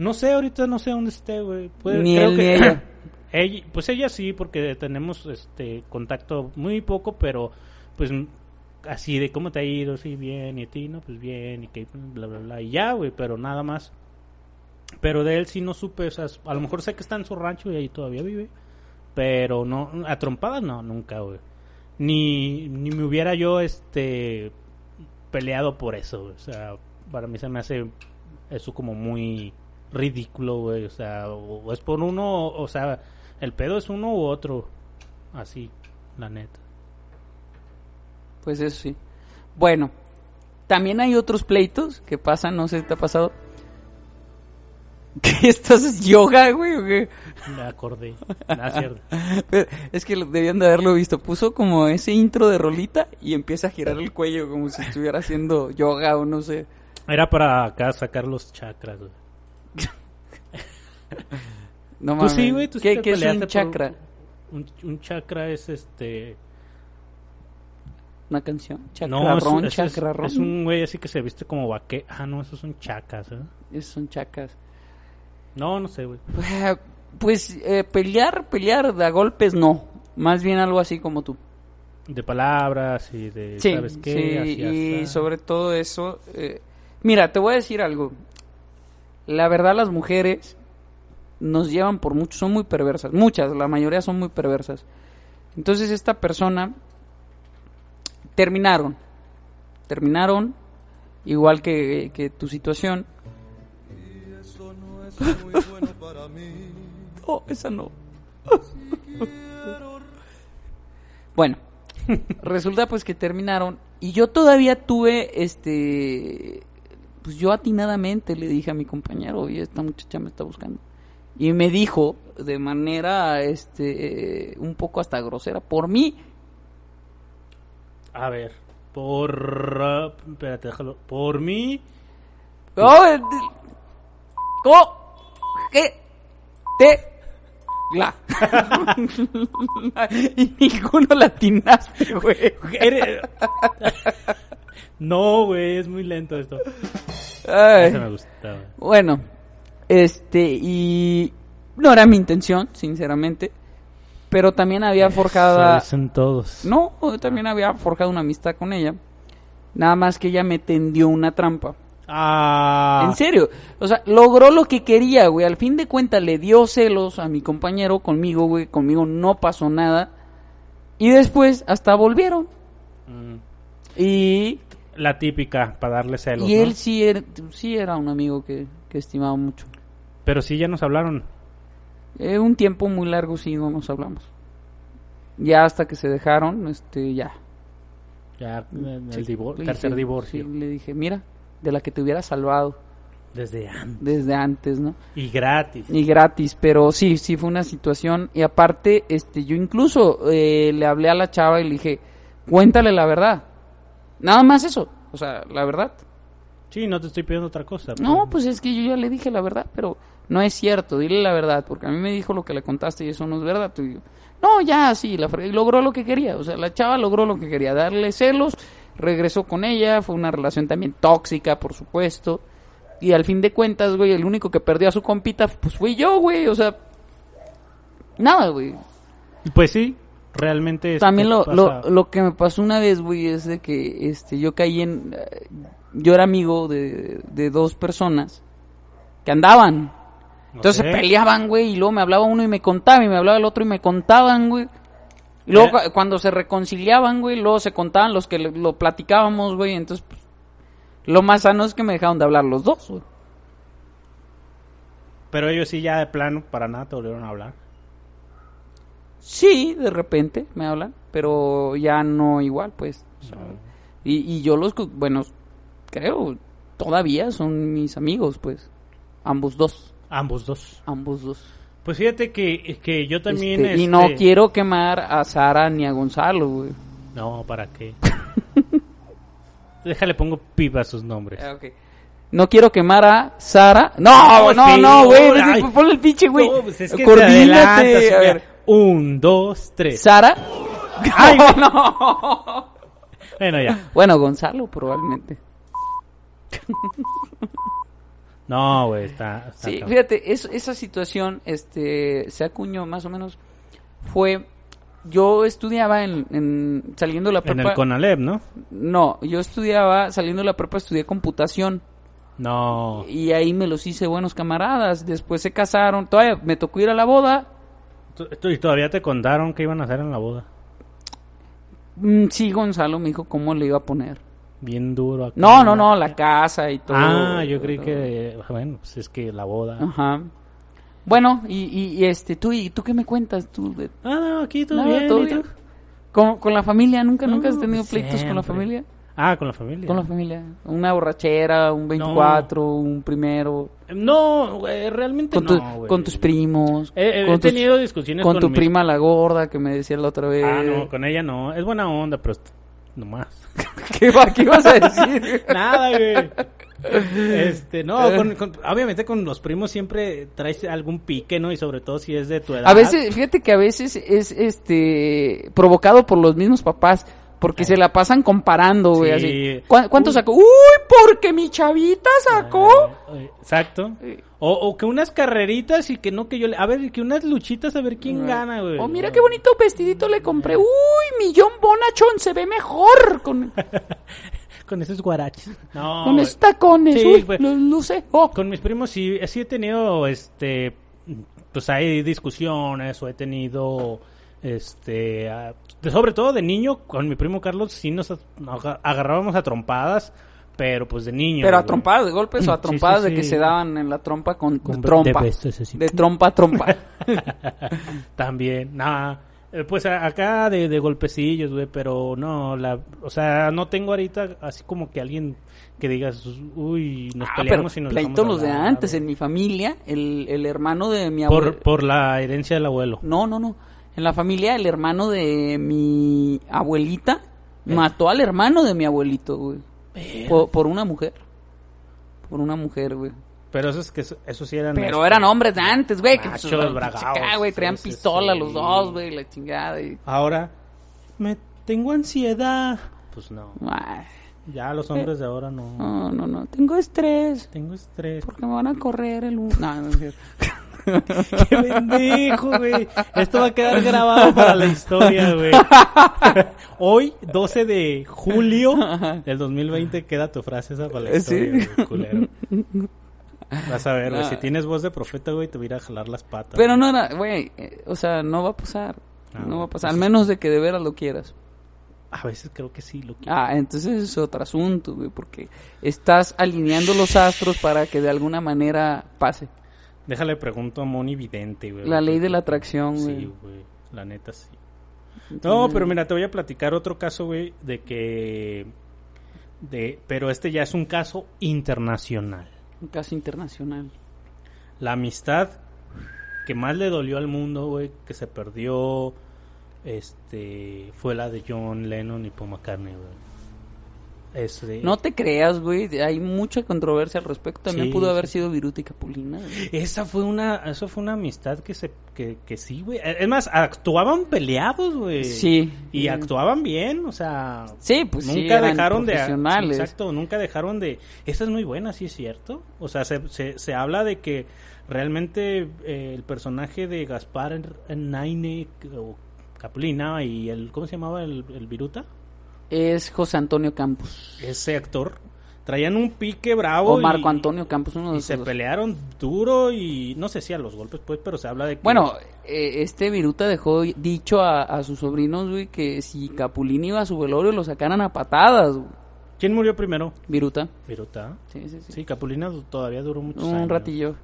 [0.00, 1.70] No sé, ahorita no sé dónde esté, güey.
[1.84, 2.82] Ni creo él que- ni ella.
[3.32, 7.52] Ella- Pues ella sí, porque tenemos este contacto muy poco, pero
[7.96, 8.10] pues
[8.88, 11.68] así de cómo te ha ido, sí, bien, y a ti, no, pues bien, y
[11.68, 13.92] que bla, bla, bla, y ya, güey, pero nada más.
[15.00, 17.24] Pero de él sí no supe, o sea, a lo mejor sé que está en
[17.24, 18.48] su rancho y ahí todavía vive,
[19.14, 21.38] pero no, a trompadas no, nunca, güey.
[21.98, 24.50] Ni, ni me hubiera yo, este,
[25.30, 26.34] peleado por eso, güey.
[26.34, 26.72] o sea,
[27.12, 27.86] para mí se me hace
[28.48, 29.52] eso como muy
[29.92, 33.00] ridículo, güey, o sea, o, es por uno, o, o sea,
[33.40, 34.68] el pedo es uno u otro,
[35.32, 35.70] así,
[36.18, 36.60] la neta.
[38.44, 38.96] Pues eso sí.
[39.56, 39.90] Bueno,
[40.66, 43.32] también hay otros pleitos que pasan, no sé si te ha pasado.
[45.22, 46.76] ¿Que esto es yoga, güey?
[46.76, 47.08] o qué?
[47.56, 48.14] Me acordé,
[48.48, 49.00] no, es cierto.
[49.50, 51.18] Pero Es que debían de haberlo visto.
[51.18, 55.18] Puso como ese intro de rolita y empieza a girar el cuello como si estuviera
[55.18, 56.66] haciendo yoga o no sé.
[57.08, 59.10] Era para acá sacar los chakras, güey.
[62.00, 62.32] No Tú mames.
[62.32, 63.94] sí, güey, tú sí ¿Qué, qué es un chakra?
[64.52, 66.36] Un, un chakra es este...
[68.30, 68.78] ¿Una canción?
[69.08, 70.26] No, Chacrarrón, es, es- es- chacrarrón.
[70.26, 72.04] es un güey así que se viste como vaque...
[72.08, 73.38] Ah, no, esos son chacas, ¿eh?
[73.72, 74.56] Esos son chacas.
[75.56, 76.20] No, no sé, güey.
[77.18, 79.84] Pues eh, pelear, pelear de a golpes no.
[80.14, 81.36] Más bien algo así como tú.
[82.06, 83.58] De palabras y de...
[83.60, 84.12] Sí, ¿Sabes qué?
[84.14, 86.20] sí, Así, y sobre todo eso.
[86.32, 86.60] eh,
[87.02, 88.12] mira, te voy a decir algo.
[89.26, 90.56] La verdad, las mujeres
[91.40, 93.12] nos llevan por mucho, son muy perversas.
[93.12, 94.84] Muchas, la mayoría son muy perversas.
[95.56, 96.74] Entonces, esta persona
[98.34, 98.96] terminaron.
[99.86, 100.54] Terminaron,
[101.24, 103.06] igual que, que tu situación.
[107.26, 107.92] No, esa no.
[111.36, 111.56] bueno,
[112.42, 116.62] resulta pues que terminaron y yo todavía tuve este
[117.22, 120.80] pues yo atinadamente le dije a mi compañero, "Oye, esta muchacha me está buscando."
[121.38, 126.16] Y me dijo de manera este un poco hasta grosera, "Por mí
[128.12, 128.52] A ver,
[128.92, 130.12] por...
[130.32, 130.96] espérate, déjalo.
[131.06, 131.80] Por mí...
[132.76, 133.20] Oh, eh,
[134.62, 135.00] ¿Cómo?
[135.70, 135.94] ¿Qué?
[136.78, 136.98] Te.
[137.94, 138.14] La.
[140.36, 142.54] y ninguno latinaste, güey.
[144.98, 146.58] No, güey, es muy lento esto.
[147.48, 147.86] Ay.
[147.88, 148.64] Ese me gusta, güey.
[148.78, 149.20] Bueno,
[149.90, 151.32] este, y
[151.76, 153.50] no era mi intención, sinceramente,
[154.28, 156.64] pero también había forjado, Son todos.
[156.64, 158.94] no, también había forjado una amistad con ella,
[159.74, 161.74] nada más que ella me tendió una trampa.
[162.06, 163.04] Ah.
[163.08, 165.46] En serio, o sea, logró lo que quería, güey.
[165.46, 168.66] Al fin de cuentas le dio celos a mi compañero conmigo, güey.
[168.66, 170.10] Conmigo no pasó nada.
[170.98, 172.48] Y después hasta volvieron.
[173.06, 173.36] Mm,
[173.96, 174.58] Y,
[174.96, 176.62] La típica, para darle celos, y ¿no?
[176.62, 179.66] él sí era, sí era un amigo que, que estimaba mucho.
[180.24, 181.24] Pero sí ya nos hablaron.
[182.18, 184.22] Eh, un tiempo muy largo sí no nos hablamos.
[185.38, 187.32] Ya hasta que se dejaron, este, ya.
[188.38, 190.44] Ya, el Sí, divor- le tercer dije- divorcio.
[190.44, 191.22] sí, le dije, mira,
[191.62, 192.78] de la que te hubiera salvado
[193.34, 194.02] Desde antes.
[194.04, 194.94] desde antes, ¿no?
[195.14, 195.86] Y gratis.
[195.88, 198.30] Y gratis, pero sí, sí fue una situación.
[198.34, 202.00] Y aparte, este, yo incluso eh, le hablé a la chava y le dije,
[202.48, 203.44] cuéntale la verdad.
[204.20, 205.92] Nada más eso, o sea, la verdad.
[206.70, 207.94] Sí, no te estoy pidiendo otra cosa.
[208.00, 209.96] No, pues es que yo ya le dije la verdad, pero
[210.28, 213.04] no es cierto, dile la verdad, porque a mí me dijo lo que le contaste
[213.04, 213.72] y eso no es verdad.
[213.78, 214.00] Y yo,
[214.40, 217.38] no, ya, sí, la y logró lo que quería, o sea, la chava logró lo
[217.38, 218.56] que quería, darle celos,
[218.96, 222.40] regresó con ella, fue una relación también tóxica, por supuesto.
[223.00, 225.96] Y al fin de cuentas, güey, el único que perdió a su compita, pues fui
[225.96, 226.76] yo, güey, o sea,
[228.18, 228.74] nada, güey.
[229.54, 229.96] Pues sí,
[230.34, 230.98] realmente.
[230.98, 234.38] También lo, pasa- lo, lo que me pasó una vez, güey, es de que este,
[234.38, 235.16] yo caí en...
[235.92, 238.42] Yo era amigo de, de dos personas
[239.24, 239.92] que andaban.
[240.54, 243.38] Entonces se peleaban, güey, y luego me hablaba uno y me contaba, y me hablaba
[243.38, 244.68] el otro y me contaban, güey.
[245.46, 245.84] Y luego Eh.
[245.86, 250.20] cu- cuando se reconciliaban, güey, luego se contaban los que lo platicábamos, güey, entonces pues,
[251.06, 253.02] lo más sano es que me dejaron de hablar los dos, güey.
[255.30, 257.52] Pero ellos sí, ya de plano, para nada te volvieron a hablar.
[259.20, 263.04] Sí, de repente me hablan, pero ya no igual, pues.
[264.02, 265.22] Y, y yo los, bueno,
[265.90, 266.36] creo,
[266.76, 268.68] todavía son mis amigos, pues.
[269.24, 269.92] Ambos dos.
[270.08, 270.82] Ambos dos.
[270.86, 271.44] Ambos dos.
[271.84, 273.60] Pues fíjate que, que yo también...
[273.64, 276.70] Este, Y este- no quiero quemar a Sara ni a Gonzalo, güey.
[277.14, 277.94] No, ¿para qué?
[279.84, 281.40] Déjale, pongo pipa a sus nombres.
[281.42, 281.64] Ah, ok.
[282.32, 283.92] No quiero quemar a Sara.
[283.98, 285.60] No, no, sí, no, güey.
[285.62, 285.72] no.
[285.72, 286.48] Ponle el pinche, güey.
[286.50, 287.36] No, pues es que te Coordínate.
[287.62, 288.20] adelantas, A mira.
[288.20, 288.42] ver.
[288.66, 290.00] Un, dos, tres.
[290.00, 290.36] Sara.
[291.16, 292.74] Ay, no.
[293.38, 293.90] Bueno, ya.
[293.94, 295.38] Bueno, Gonzalo, probablemente.
[298.48, 299.48] No, güey, está...
[299.50, 299.88] está Sí, cabrón.
[299.90, 303.38] fíjate, es- esa situación, este, se acuñó más o menos,
[304.12, 304.44] fue,
[305.04, 308.40] yo estudiaba en, en saliendo de la En prepa, el Conalep, ¿no?
[308.72, 311.80] no, yo estudiaba, saliendo de la prepa estudié computación,
[312.38, 313.04] No.
[313.06, 316.94] y ahí me los hice buenos camaradas, después se casaron, todavía me tocó ir a
[316.94, 317.46] la boda,
[318.42, 320.44] ¿Y todavía te contaron qué iban a hacer en la boda?
[321.96, 324.18] Mm, sí, Gonzalo me dijo cómo le iba a poner.
[324.60, 325.26] Bien duro.
[325.26, 325.34] acá.
[325.36, 326.96] No, no, no, la casa y todo.
[326.96, 328.38] Ah, yo creí que...
[328.48, 329.78] Bueno, pues es que la boda...
[329.80, 330.22] Ajá.
[331.06, 333.48] Bueno, y, y, y, este, tú, ¿y tú qué me cuentas?
[333.50, 335.08] ¿Tú de- Ah, no, aquí todo Nada, bien.
[335.08, 335.26] todo.
[336.12, 337.02] ¿Con, con la familia?
[337.04, 338.84] ¿Nunca, nunca has No, tenido pleitos con la familia?
[339.16, 339.86] Ah, con la familia.
[339.86, 340.42] Con la familia.
[340.64, 343.68] Una borrachera, un 24, un primero.
[343.94, 346.92] No, güey, realmente Con, no, tu- con tus primos.
[346.94, 349.74] He, he con tus- tenido discusiones con con, tu mis- prima la gorda que me
[349.74, 350.44] decía la otra vez.
[350.44, 351.52] Ah, no, con ella no.
[351.54, 352.34] Es buena onda, pero
[353.00, 353.26] nomás.
[353.98, 355.44] ¿Qué, ¿Qué ibas a decir?
[355.52, 356.30] Nada, güey.
[356.82, 361.52] Este, no, con- con- obviamente con los primos siempre traes algún pique, ¿no?
[361.52, 362.66] Y sobre todo si es de tu edad.
[362.66, 367.06] A veces, fíjate que a veces es este provocado por los mismos papás.
[367.40, 369.26] Porque se la pasan comparando, güey, Sí.
[369.58, 369.64] así.
[369.66, 370.14] ¿Cu- ¿Cuánto Uy.
[370.14, 370.32] sacó?
[370.34, 370.44] Uy,
[370.88, 372.68] porque mi chavita sacó.
[373.14, 373.92] Eh, Exacto.
[374.38, 376.56] O, o que unas carreritas y que no que yo le...
[376.56, 378.78] A ver, que unas luchitas a ver quién gana, güey.
[378.78, 380.56] Oh, mira qué bonito vestidito le compré.
[380.56, 380.64] Uy,
[381.18, 383.52] millón bonachón, se ve mejor con,
[384.66, 385.50] Con esos guaraches.
[385.74, 387.00] No, con esos tacones.
[387.00, 388.04] Sí, Uy, los luce.
[388.12, 390.74] Oh, Con mis primos sí, sí he tenido, este,
[391.52, 394.00] pues hay discusiones o he tenido,
[394.42, 395.54] este, ah,
[395.90, 398.12] sobre todo de niño, con mi primo Carlos sí nos,
[398.82, 400.12] agarrábamos a trompadas,
[400.56, 401.44] pero pues de niño.
[401.44, 401.66] pero a güey.
[401.68, 404.36] trompadas de golpes o a Sí, trompadas sí, de que se daban en la trompa
[404.36, 405.22] con, trompa.
[405.22, 406.76] de trompa a trompa.
[408.16, 409.20] También, nada.
[409.52, 414.36] eh, Pues acá de, de golpecillos, güey, pero no, la, o sea, no tengo ahorita
[414.40, 415.36] así como que alguien
[415.78, 416.26] que digas,
[416.56, 418.92] uy, nos Ah, pero peleamos y nos pleitos los de antes.
[418.92, 421.52] En mi familia, el, el hermano de mi abuelo.
[421.52, 422.98] por, por la herencia del abuelo.
[423.02, 423.56] No, no, no.
[424.00, 427.20] En la familia, el hermano de mi abuelita
[427.66, 429.58] mató al hermano de mi abuelito, güey.
[430.26, 431.12] Por, por una mujer.
[432.30, 433.12] Por una mujer, güey.
[433.52, 434.74] Pero eso es que eso, eso sí eran.
[434.74, 436.18] Pero este, eran hombres de antes, güey.
[436.18, 438.38] Que Machos, pues, bragaos, acá, güey, traían sí, pistola sí.
[438.38, 439.78] los dos, güey, la chingada.
[439.82, 439.98] Y...
[440.06, 440.50] Ahora,
[441.18, 441.36] me
[441.66, 442.78] tengo ansiedad.
[443.12, 443.52] Pues no.
[443.70, 444.06] Ay,
[444.46, 445.74] Ya los hombres de ahora no.
[445.76, 446.46] no, no, no.
[446.46, 447.50] Tengo estrés.
[447.52, 448.24] Tengo estrés.
[448.24, 449.38] Porque me van a correr el...
[449.38, 450.18] un- No, no cierto.
[451.48, 452.88] ¡Qué pendejo, güey!
[453.14, 455.52] Esto va a quedar grabado para la historia, güey.
[456.78, 458.74] Hoy, 12 de julio
[459.24, 461.34] del 2020, queda tu frase esa para la Sí.
[461.34, 462.28] historia, güey, culero.
[463.68, 464.22] Vas a ver, güey.
[464.22, 464.28] No.
[464.28, 466.54] Si tienes voz de profeta, güey, te voy a ir a jalar las patas.
[466.56, 466.78] Pero güey.
[466.78, 468.96] no era, güey, eh, o sea, no va a pasar.
[469.34, 471.34] Ah, no va a pasar, pues- al menos de que de veras lo quieras.
[472.12, 473.32] A veces creo que sí lo quiero.
[473.36, 475.48] Ah, entonces es otro asunto, güey, porque
[475.80, 479.48] estás alineando los astros para que de alguna manera pase.
[480.10, 481.86] Déjale pregunto a Moni Vidente, güey.
[481.86, 483.20] La ley de la atracción, güey.
[483.20, 483.64] Sí, güey.
[483.92, 484.48] La neta sí.
[485.44, 488.66] No, pero mira, te voy a platicar otro caso, güey, de que...
[489.60, 492.50] De, pero este ya es un caso internacional.
[492.80, 493.88] Un caso internacional.
[494.80, 495.60] La amistad
[496.44, 499.14] que más le dolió al mundo, güey, que se perdió,
[499.84, 503.29] este, fue la de John Lennon y Paul McCartney, güey.
[504.32, 507.62] Este, No te creas, güey, hay mucha controversia al respecto.
[507.62, 508.34] También Sí, pudo haber sí.
[508.34, 509.38] sido Viruta y Capulina.
[509.38, 509.68] güey.
[509.72, 513.00] Esa fue una, eso fue una amistad que se, que, que sí, güey.
[513.02, 515.24] Es más, actuaban peleados, güey.
[515.24, 515.72] Sí.
[515.90, 517.66] Y actuaban bien, o sea.
[517.80, 519.14] Sí, pues sí, nunca eran dejaron de.
[519.14, 520.98] exacto, nunca dejaron de.
[521.26, 522.62] Esta es muy buena, sí es cierto.
[522.78, 524.46] O sea, se, se, se habla de que
[524.88, 529.16] realmente eh, el personaje de Gaspar Naine o
[529.58, 530.70] Capulina y el.
[530.70, 532.04] ¿Cómo se llamaba el, el Viruta?
[532.70, 534.38] Es José Antonio Campos.
[534.42, 535.14] Ese actor.
[535.64, 536.94] Traían un pique bravo.
[536.94, 538.44] O Marco y- Antonio Campos, uno de Y se dos.
[538.46, 541.82] pelearon duro y no sé si a los golpes, pues, pero se habla de que.
[541.82, 542.12] Bueno,
[542.44, 547.06] eh, este Viruta dejó dicho a, a sus sobrinos, güey, que si Capulina iba a
[547.06, 548.88] su velorio lo sacaran a patadas, güey.
[549.38, 550.12] ¿Quién murió primero?
[550.28, 550.68] Viruta.
[550.88, 551.36] Viruta.
[551.46, 551.92] Sí, sí, sí.
[551.92, 553.68] Sí, Capulina todavía duró muchos Un años.
[553.68, 554.14] ratillo.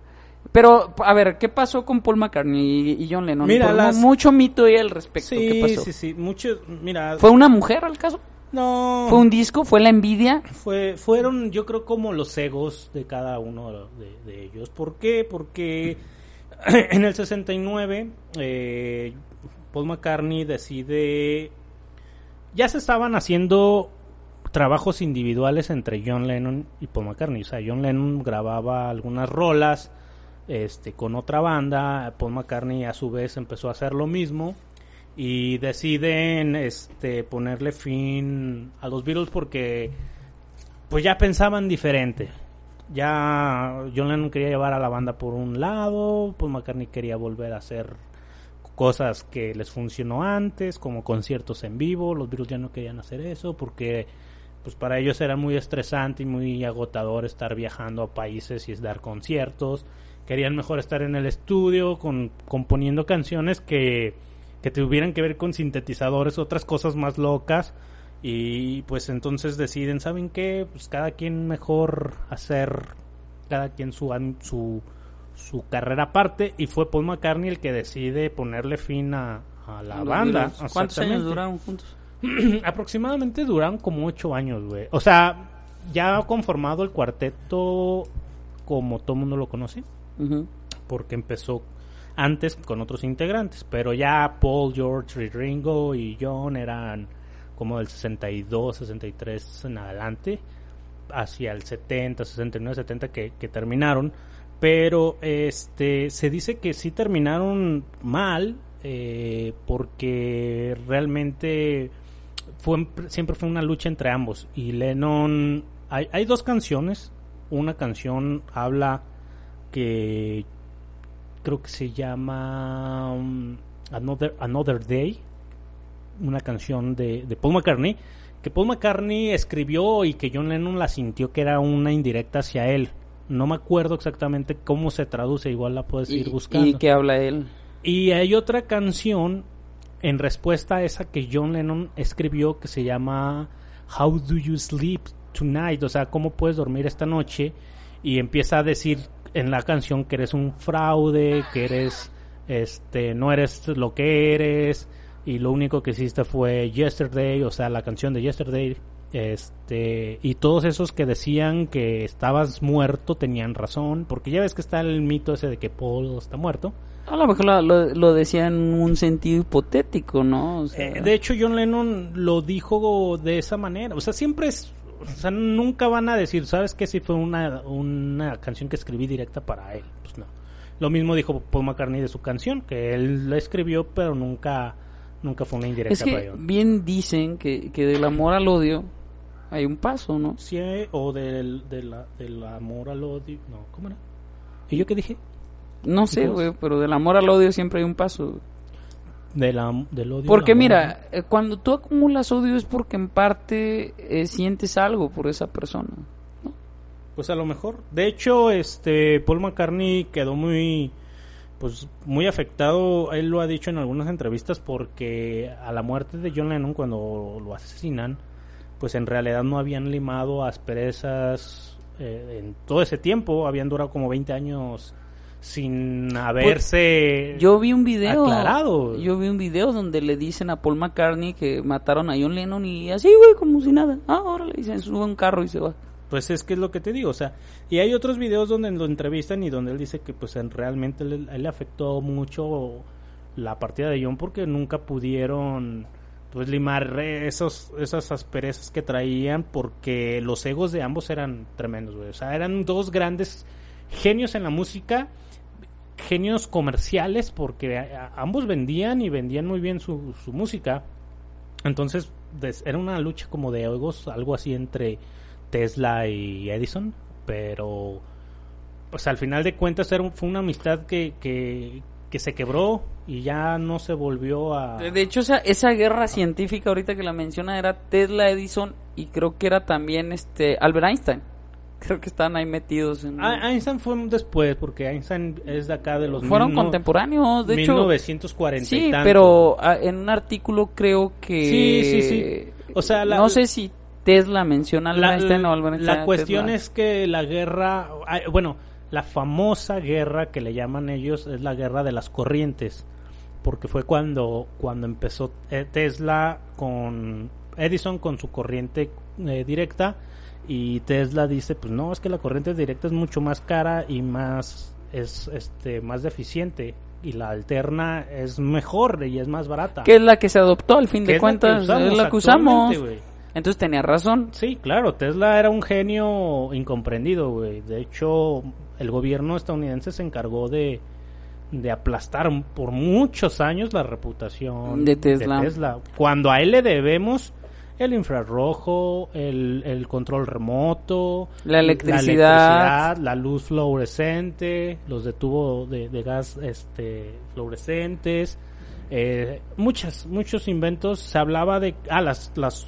[0.53, 3.47] Pero, a ver, ¿qué pasó con Paul McCartney y y John Lennon?
[3.49, 5.31] Mira, las- Mucho mito ahí al respecto.
[5.31, 5.85] ¿Qué Sí, pasó?
[5.85, 6.15] sí, sí.
[6.15, 6.49] Mucho,
[6.83, 7.19] mira.
[7.19, 8.21] ¿Fue una mujer al caso?
[8.53, 9.07] No.
[9.09, 9.65] ¿Fue un disco?
[9.65, 10.43] ¿Fue la envidia?
[10.53, 14.71] Fue, fueron, yo creo, como los egos de cada uno de, de ellos.
[14.71, 15.27] ¿Por qué?
[15.29, 15.97] Porque
[16.67, 19.13] en el 69, eh,
[19.73, 21.51] Paul McCartney decide.
[22.55, 23.91] Ya se estaban haciendo
[24.51, 27.43] trabajos individuales entre John Lennon y Paul McCartney.
[27.43, 29.91] O sea, John Lennon grababa algunas rolas
[30.49, 32.15] este, con otra banda.
[32.17, 34.55] Paul McCartney, a su vez, empezó a hacer lo mismo
[35.17, 39.91] y deciden este ponerle fin a los Beatles porque
[40.89, 42.29] pues ya pensaban diferente.
[42.93, 47.53] Ya John Lennon quería llevar a la banda por un lado, Paul McCartney quería volver
[47.53, 47.95] a hacer
[48.77, 53.23] cosas que les funcionó antes, como conciertos en vivo, los Beatles ya no querían hacer
[53.23, 54.07] eso porque
[54.63, 59.01] pues para ellos era muy estresante y muy agotador estar viajando a países y dar
[59.01, 59.87] conciertos.
[60.27, 64.15] Querían mejor estar en el estudio con componiendo canciones que
[64.67, 67.73] que tuvieran que ver con sintetizadores, otras cosas más locas.
[68.21, 70.67] Y pues entonces deciden, ¿saben qué?
[70.69, 72.89] Pues cada quien mejor hacer,
[73.49, 74.83] cada quien su, su,
[75.37, 76.53] su carrera aparte.
[76.59, 79.43] Y fue Paul McCartney el que decide ponerle fin a,
[79.85, 80.51] la banda.
[80.73, 81.97] ¿Cuántos años duraron juntos?
[82.65, 84.89] Aproximadamente duraron como ocho años, güey.
[84.91, 85.49] O sea,
[85.93, 88.03] ya conformado el cuarteto
[88.65, 89.85] como todo mundo lo conoce.
[90.89, 91.63] Porque empezó
[92.17, 97.07] antes con otros integrantes, pero ya Paul, George, Ringo y John eran
[97.57, 100.39] como del 62, 63 en adelante,
[101.11, 104.13] hacia el 70, 69, 70 que, que terminaron,
[104.59, 111.91] pero este se dice que sí terminaron mal eh, porque realmente
[112.59, 114.49] fue siempre fue una lucha entre ambos.
[114.55, 117.13] Y Lennon hay, hay dos canciones.
[117.51, 119.03] Una canción habla
[119.73, 120.45] que
[121.47, 123.57] creo que se llama um,
[123.93, 125.17] Another, Another Day,
[126.21, 127.97] una canción de, de, Paul McCartney,
[128.43, 132.67] que Paul McCartney escribió y que John Lennon la sintió que era una indirecta hacia
[132.67, 132.91] él.
[133.29, 136.67] No me acuerdo exactamente cómo se traduce, igual la puedes ir buscando.
[136.67, 137.47] ¿Y qué habla él?
[137.85, 139.45] Y hay otra canción
[140.03, 143.49] en respuesta a esa que John Lennon escribió que se llama
[143.97, 145.81] How Do You Sleep Tonight?
[145.85, 147.53] O sea, ¿cómo puedes dormir esta noche?
[148.03, 148.99] Y empieza a decir
[149.37, 152.11] en la canción que eres un fraude, que eres,
[152.49, 154.89] este, no eres lo que eres
[155.27, 158.77] y lo único que hiciste fue Yesterday, o sea, la canción de Yesterday,
[159.13, 164.63] este, y todos esos que decían que estabas muerto tenían razón, porque ya ves que
[164.63, 166.73] está el mito ese de que Paul está muerto.
[167.07, 170.65] A lo mejor lo, lo, decía en un sentido hipotético, ¿no?
[170.77, 173.95] Eh, de hecho, John Lennon lo dijo de esa manera.
[173.95, 176.87] O sea, siempre es o sea, nunca van a decir, ¿sabes qué?
[176.87, 179.85] Si fue una, una canción que escribí directa para él.
[180.03, 180.27] Pues no.
[180.79, 184.75] Lo mismo dijo Paul McCartney de su canción, que él la escribió, pero nunca,
[185.23, 188.85] nunca fue una indirecta es que Bien dicen que, que del amor al odio
[189.51, 190.37] hay un paso, ¿no?
[190.39, 190.59] Sí,
[190.91, 193.39] o del, del amor al odio.
[193.49, 193.97] No, ¿cómo era?
[194.69, 195.17] ¿Y yo qué dije?
[195.85, 198.41] No sé, güey, pero del amor al odio siempre hay un paso
[199.37, 199.59] del
[200.13, 200.25] odio.
[200.27, 205.29] Porque mira, eh, cuando tú acumulas odio es porque en parte eh, sientes algo por
[205.29, 205.91] esa persona.
[207.15, 207.83] Pues a lo mejor.
[207.91, 210.91] De hecho, este Paul McCartney quedó muy
[211.59, 216.31] pues muy afectado, él lo ha dicho en algunas entrevistas porque a la muerte de
[216.35, 218.19] John Lennon cuando lo asesinan,
[218.79, 224.09] pues en realidad no habían limado asperezas eh, en todo ese tiempo, habían durado como
[224.11, 224.95] 20 años
[225.47, 228.99] sin pues, haberse yo vi un video aclarado.
[228.99, 232.65] Yo vi un video donde le dicen a Paul McCartney que mataron a John Lennon
[232.65, 233.99] y así, güey, como si nada.
[234.09, 235.73] Ah, ahora le dicen, sube un carro y se va.
[236.11, 237.35] Pues es que es lo que te digo, o sea,
[237.71, 241.19] y hay otros videos donde lo entrevistan y donde él dice que pues realmente le,
[241.19, 242.83] le afectó mucho
[243.37, 245.87] la partida de John porque nunca pudieron
[246.33, 252.09] pues limar esos esas asperezas que traían porque los egos de ambos eran tremendos, güey.
[252.09, 253.47] O sea, eran dos grandes
[253.91, 255.09] genios en la música
[255.97, 260.85] genios comerciales porque ambos vendían y vendían muy bien su, su música.
[261.65, 262.11] Entonces
[262.65, 264.99] era una lucha como de egos, algo así entre
[265.51, 266.95] Tesla y Edison,
[267.25, 268.01] pero
[268.91, 273.23] pues al final de cuentas era, fue una amistad que, que, que, se quebró y
[273.23, 274.77] ya no se volvió a...
[274.77, 279.39] De hecho, esa, esa guerra científica ahorita que la menciona era Tesla, Edison y creo
[279.39, 281.23] que era también este Albert Einstein
[281.87, 283.05] creo que están ahí metidos.
[283.05, 283.23] En...
[283.23, 286.25] Ah, Einstein fue después, porque Einstein es de acá de los...
[286.25, 288.69] Fueron contemporáneos, de 1940 hecho...
[288.69, 291.45] Sí, pero ah, en un artículo creo que...
[291.45, 292.73] Sí, sí, sí.
[292.75, 293.71] O sea, no sé si
[294.05, 297.89] Tesla menciona la, Einstein o La cuestión es que la guerra...
[298.31, 298.57] Bueno,
[298.91, 302.85] la famosa guerra que le llaman ellos es la guerra de las corrientes.
[303.43, 309.97] Porque fue cuando, cuando empezó eh, Tesla con Edison con su corriente eh, directa
[310.49, 314.03] y Tesla dice, pues no, es que la corriente directa es mucho más cara y
[314.03, 319.83] más es este más deficiente y la alterna es mejor y es más barata.
[319.83, 321.97] Que es la que se adoptó al fin de es la que cuentas, usamos es
[321.97, 322.77] la que usamos.
[323.35, 324.29] Entonces tenía razón.
[324.33, 327.61] Sí, claro, Tesla era un genio incomprendido, güey.
[327.61, 328.43] De hecho,
[328.79, 330.81] el gobierno estadounidense se encargó de,
[331.53, 335.79] de aplastar por muchos años la reputación De Tesla.
[335.97, 337.35] Cuando a él le debemos
[337.79, 342.01] el infrarrojo, el, el control remoto, La electricidad.
[342.05, 348.39] electricidad, la luz fluorescente, los de tubo de, de gas este, fluorescentes,
[348.91, 351.01] eh, muchas, muchos inventos.
[351.01, 352.67] Se hablaba de ah, las, las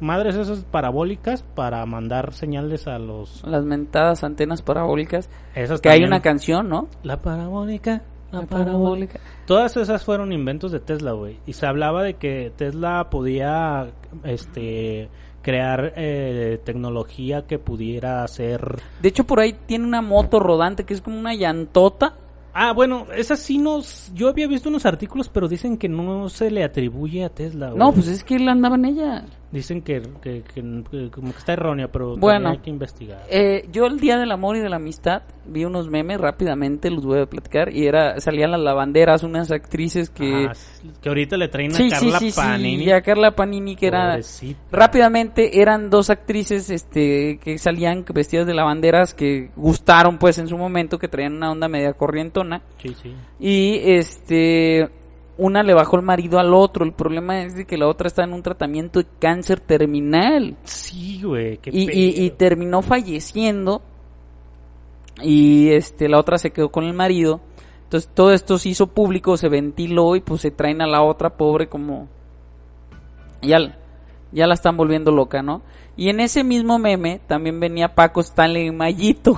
[0.00, 3.42] madres esas parabólicas para mandar señales a los...
[3.44, 5.30] Las mentadas antenas parabólicas.
[5.54, 6.88] Esas Que hay una canción, ¿no?
[7.02, 8.02] La parabólica.
[8.34, 9.20] La parabólica.
[9.46, 11.38] Todas esas fueron inventos de Tesla, güey.
[11.46, 13.86] Y se hablaba de que Tesla podía,
[14.24, 15.08] este,
[15.42, 18.80] crear eh, tecnología que pudiera hacer...
[19.00, 22.14] De hecho, por ahí tiene una moto rodante que es como una llantota.
[22.52, 24.10] Ah, bueno, esas sí nos...
[24.14, 27.78] Yo había visto unos artículos, pero dicen que no se le atribuye a Tesla, güey.
[27.78, 29.24] No, pues es que él andaba en ella.
[29.54, 30.42] Dicen que, que,
[31.12, 32.48] como que está errónea, pero Bueno.
[32.50, 33.22] hay que investigar.
[33.30, 37.06] Eh, yo el día del amor y de la amistad vi unos memes rápidamente, los
[37.06, 40.52] voy a platicar y era salían las lavanderas, unas actrices que Ah,
[41.00, 42.82] que ahorita le traen a sí, Carla sí, sí, Panini.
[42.84, 44.58] y a Carla Panini que era Pobrecita.
[44.72, 50.58] rápidamente eran dos actrices este que salían vestidas de lavanderas que gustaron pues en su
[50.58, 53.14] momento que traían una onda media corrientona Sí, sí.
[53.38, 54.88] y este
[55.36, 58.22] una le bajó el marido al otro, el problema es de que la otra está
[58.24, 61.58] en un tratamiento de cáncer terminal Sí, güey.
[61.58, 62.36] qué y, y, y pedo.
[62.38, 63.82] terminó falleciendo
[65.22, 67.40] y este la otra se quedó con el marido
[67.84, 71.30] entonces todo esto se hizo público se ventiló y pues se traen a la otra
[71.36, 72.08] pobre como
[73.42, 73.78] ya
[74.32, 75.62] ya la están volviendo loca no
[75.96, 79.36] y en ese mismo meme también venía Paco Stanley y Mayito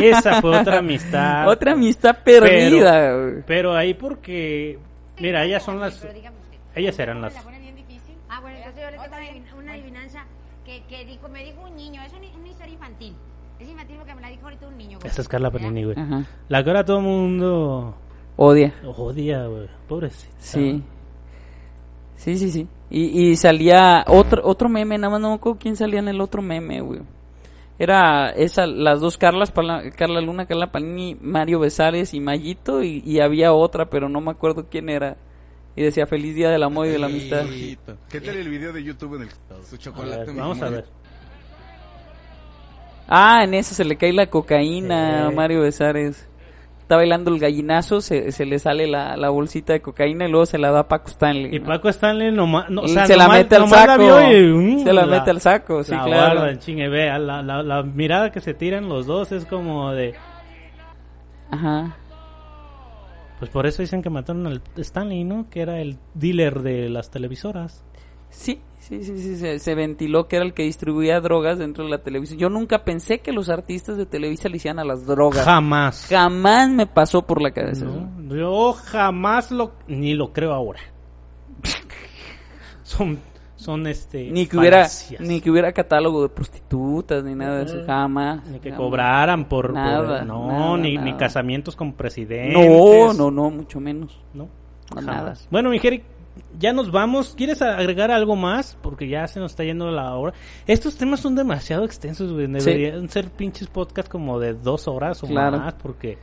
[0.00, 1.48] Esa fue otra amistad.
[1.50, 3.42] otra amistad perdida güey.
[3.44, 4.78] Pero ahí porque...
[5.20, 6.06] Mira, ellas son las...
[6.74, 7.34] Ellas eran las...
[7.36, 10.24] Ah, bueno, entonces yo les tengo una, adivin- una adivinanza
[10.64, 13.16] que, que dijo, me dijo un niño, es una, una historia infantil.
[13.58, 14.98] Es infantil porque me la dijo ahorita un niño.
[14.98, 15.10] güey.
[15.10, 15.98] Esa es Carla Panini, güey.
[15.98, 16.24] Ajá.
[16.48, 17.94] La que ahora todo el mundo
[18.36, 19.68] odia odia, güey.
[19.88, 20.34] Pobrecita.
[20.38, 20.82] Sí.
[22.16, 22.68] Sí, sí, sí.
[22.90, 26.20] Y, y salía otro otro meme, nada más no me acuerdo quién salía en el
[26.20, 27.00] otro meme, güey.
[27.78, 33.02] Era esa, las dos Carlas, Pala- Carla Luna, Carla Panini, Mario Besares y Mayito, y,
[33.06, 35.16] y había otra, pero no me acuerdo quién era.
[35.76, 37.44] Y decía feliz día del amor y de la amistad.
[38.08, 39.28] ¿Qué tal el video de YouTube en el
[39.64, 40.24] su A chocolate?
[40.24, 40.84] ver, mi vamos a ver.
[43.06, 45.30] Ah, en esa se le cae la cocaína a.
[45.30, 46.27] Mario Besares.
[46.88, 50.46] Está bailando el gallinazo, se, se le sale la, la bolsita de cocaína y luego
[50.46, 51.56] se la da a Paco Stanley.
[51.56, 51.60] Y.
[51.60, 52.70] Paco Stanley nomás...
[52.70, 54.22] No, o Y sea, se la mete al saco.
[54.22, 56.40] y, mm, se la, mete al saco, sí, la claro.
[56.40, 60.14] guarda, chingue, vea, la, la, la mirada que se tiran los dos es como de...
[61.50, 61.94] Ajá.
[63.38, 65.44] Pues por eso dicen que mataron al Stanley, ¿no?
[65.50, 67.84] Que era el dealer de las televisoras.
[68.30, 71.90] Sí, sí, sí, sí, se, se ventiló que era el que distribuía drogas dentro de
[71.90, 72.38] la televisión.
[72.38, 75.44] Yo nunca pensé que los artistas de Televisa le hicieran a las drogas.
[75.44, 76.06] Jamás.
[76.08, 77.84] Jamás me pasó por la cabeza.
[77.84, 79.72] No, yo jamás lo...
[79.86, 80.80] Ni lo creo ahora.
[82.82, 83.18] son...
[83.56, 84.30] Son este...
[84.30, 84.86] Ni que hubiera
[85.18, 88.46] ni que hubiera catálogo de prostitutas ni nada de eso, jamás.
[88.46, 88.78] Ni que jamás.
[88.86, 89.66] cobraran por...
[89.66, 91.04] por- Nada, no, nada, ni, nada.
[91.04, 92.54] ni casamientos con presidentes.
[92.54, 94.22] No, no, no, mucho menos.
[94.32, 94.50] No, No,
[94.94, 95.06] jamás.
[95.06, 95.34] nada.
[95.50, 96.04] Bueno, mi Jeri,
[96.58, 97.34] ya nos vamos.
[97.36, 98.76] ¿Quieres agregar algo más?
[98.82, 100.32] Porque ya se nos está yendo la hora.
[100.66, 102.46] Estos temas son demasiado extensos, güey.
[102.46, 105.58] Deberían ser pinches podcasts como de dos horas o Claro.
[105.58, 106.18] más, porque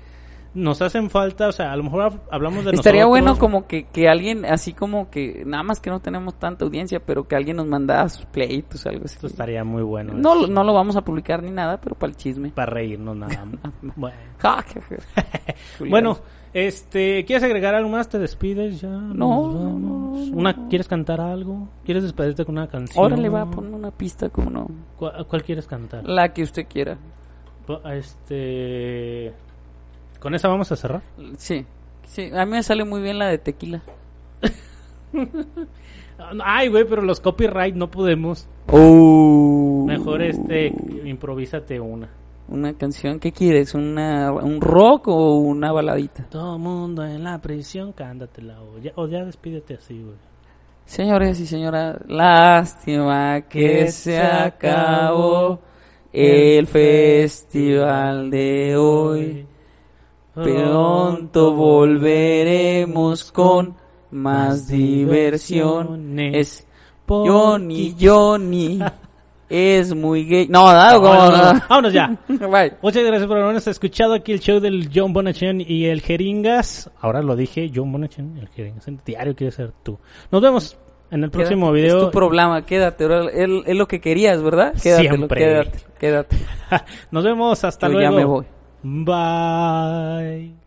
[0.53, 3.09] nos hacen falta, o sea, a lo mejor hab- hablamos de Estaría nosotros.
[3.09, 7.01] bueno como que, que alguien, así como que, nada más que no tenemos tanta audiencia,
[7.05, 9.15] pero que alguien nos mandara sus pleitos, algo así.
[9.15, 10.13] Esto estaría muy bueno.
[10.13, 12.51] No, eso, no lo vamos a publicar ni nada, pero para el chisme.
[12.51, 13.45] Para reírnos nada
[13.81, 13.95] más.
[13.97, 14.15] bueno.
[15.89, 16.17] Bueno,
[16.55, 18.07] este, ¿quieres agregar algo más?
[18.07, 18.87] ¿Te despides ya?
[18.89, 19.53] Nos No, vamos.
[19.55, 21.67] no, no, Una, ¿Quieres cantar algo?
[21.83, 23.03] ¿Quieres despedirte con una canción?
[23.05, 24.67] Órale, va a poner una pista, como no.
[24.97, 26.07] ¿Cuál, cuál quieres cantar?
[26.07, 26.97] La que usted quiera.
[27.67, 29.33] Po- Este.
[30.19, 31.01] ¿Con esa vamos a cerrar?
[31.37, 31.65] Sí,
[32.07, 33.81] sí, a mí me sale muy bien la de tequila.
[36.43, 38.47] Ay, güey, pero los copyright no podemos.
[38.71, 39.83] Oh.
[39.85, 42.09] Mejor este, improvísate una.
[42.47, 43.73] Una canción, ¿qué quieres?
[43.73, 46.27] ¿Una, ¿Un rock o una baladita?
[46.29, 48.61] Todo mundo en la prisión, cántatela.
[48.61, 50.15] O ya, o ya despídete así, güey.
[50.85, 55.59] Señores y señoras, lástima que se acabó
[56.13, 59.47] el festival de hoy.
[60.35, 63.75] Pronto volveremos con
[64.11, 66.67] más diversiones.
[67.07, 68.79] Johnny, Johnny.
[69.49, 70.47] es muy gay.
[70.49, 71.53] No, No, ¿cómo no, no, no?
[71.53, 71.61] no.
[71.69, 72.07] Vámonos ya.
[72.27, 72.73] Bye.
[72.81, 76.89] Muchas gracias por habernos escuchado aquí el show del John Bonachon y el Jeringas.
[77.01, 78.87] Ahora lo dije, John Bonachon, el Jeringas.
[78.87, 79.97] El diario quiere ser tú.
[80.31, 80.77] Nos vemos
[81.11, 81.97] en el próximo Quédate, video.
[81.99, 83.05] Es tu programa, quédate.
[83.65, 84.73] es lo que querías, ¿verdad?
[84.81, 85.39] Quédate, Siempre.
[85.41, 86.37] quédate, quédate.
[87.11, 88.11] Nos vemos hasta Yo luego.
[88.11, 88.45] ya me voy.
[88.83, 90.64] Bye.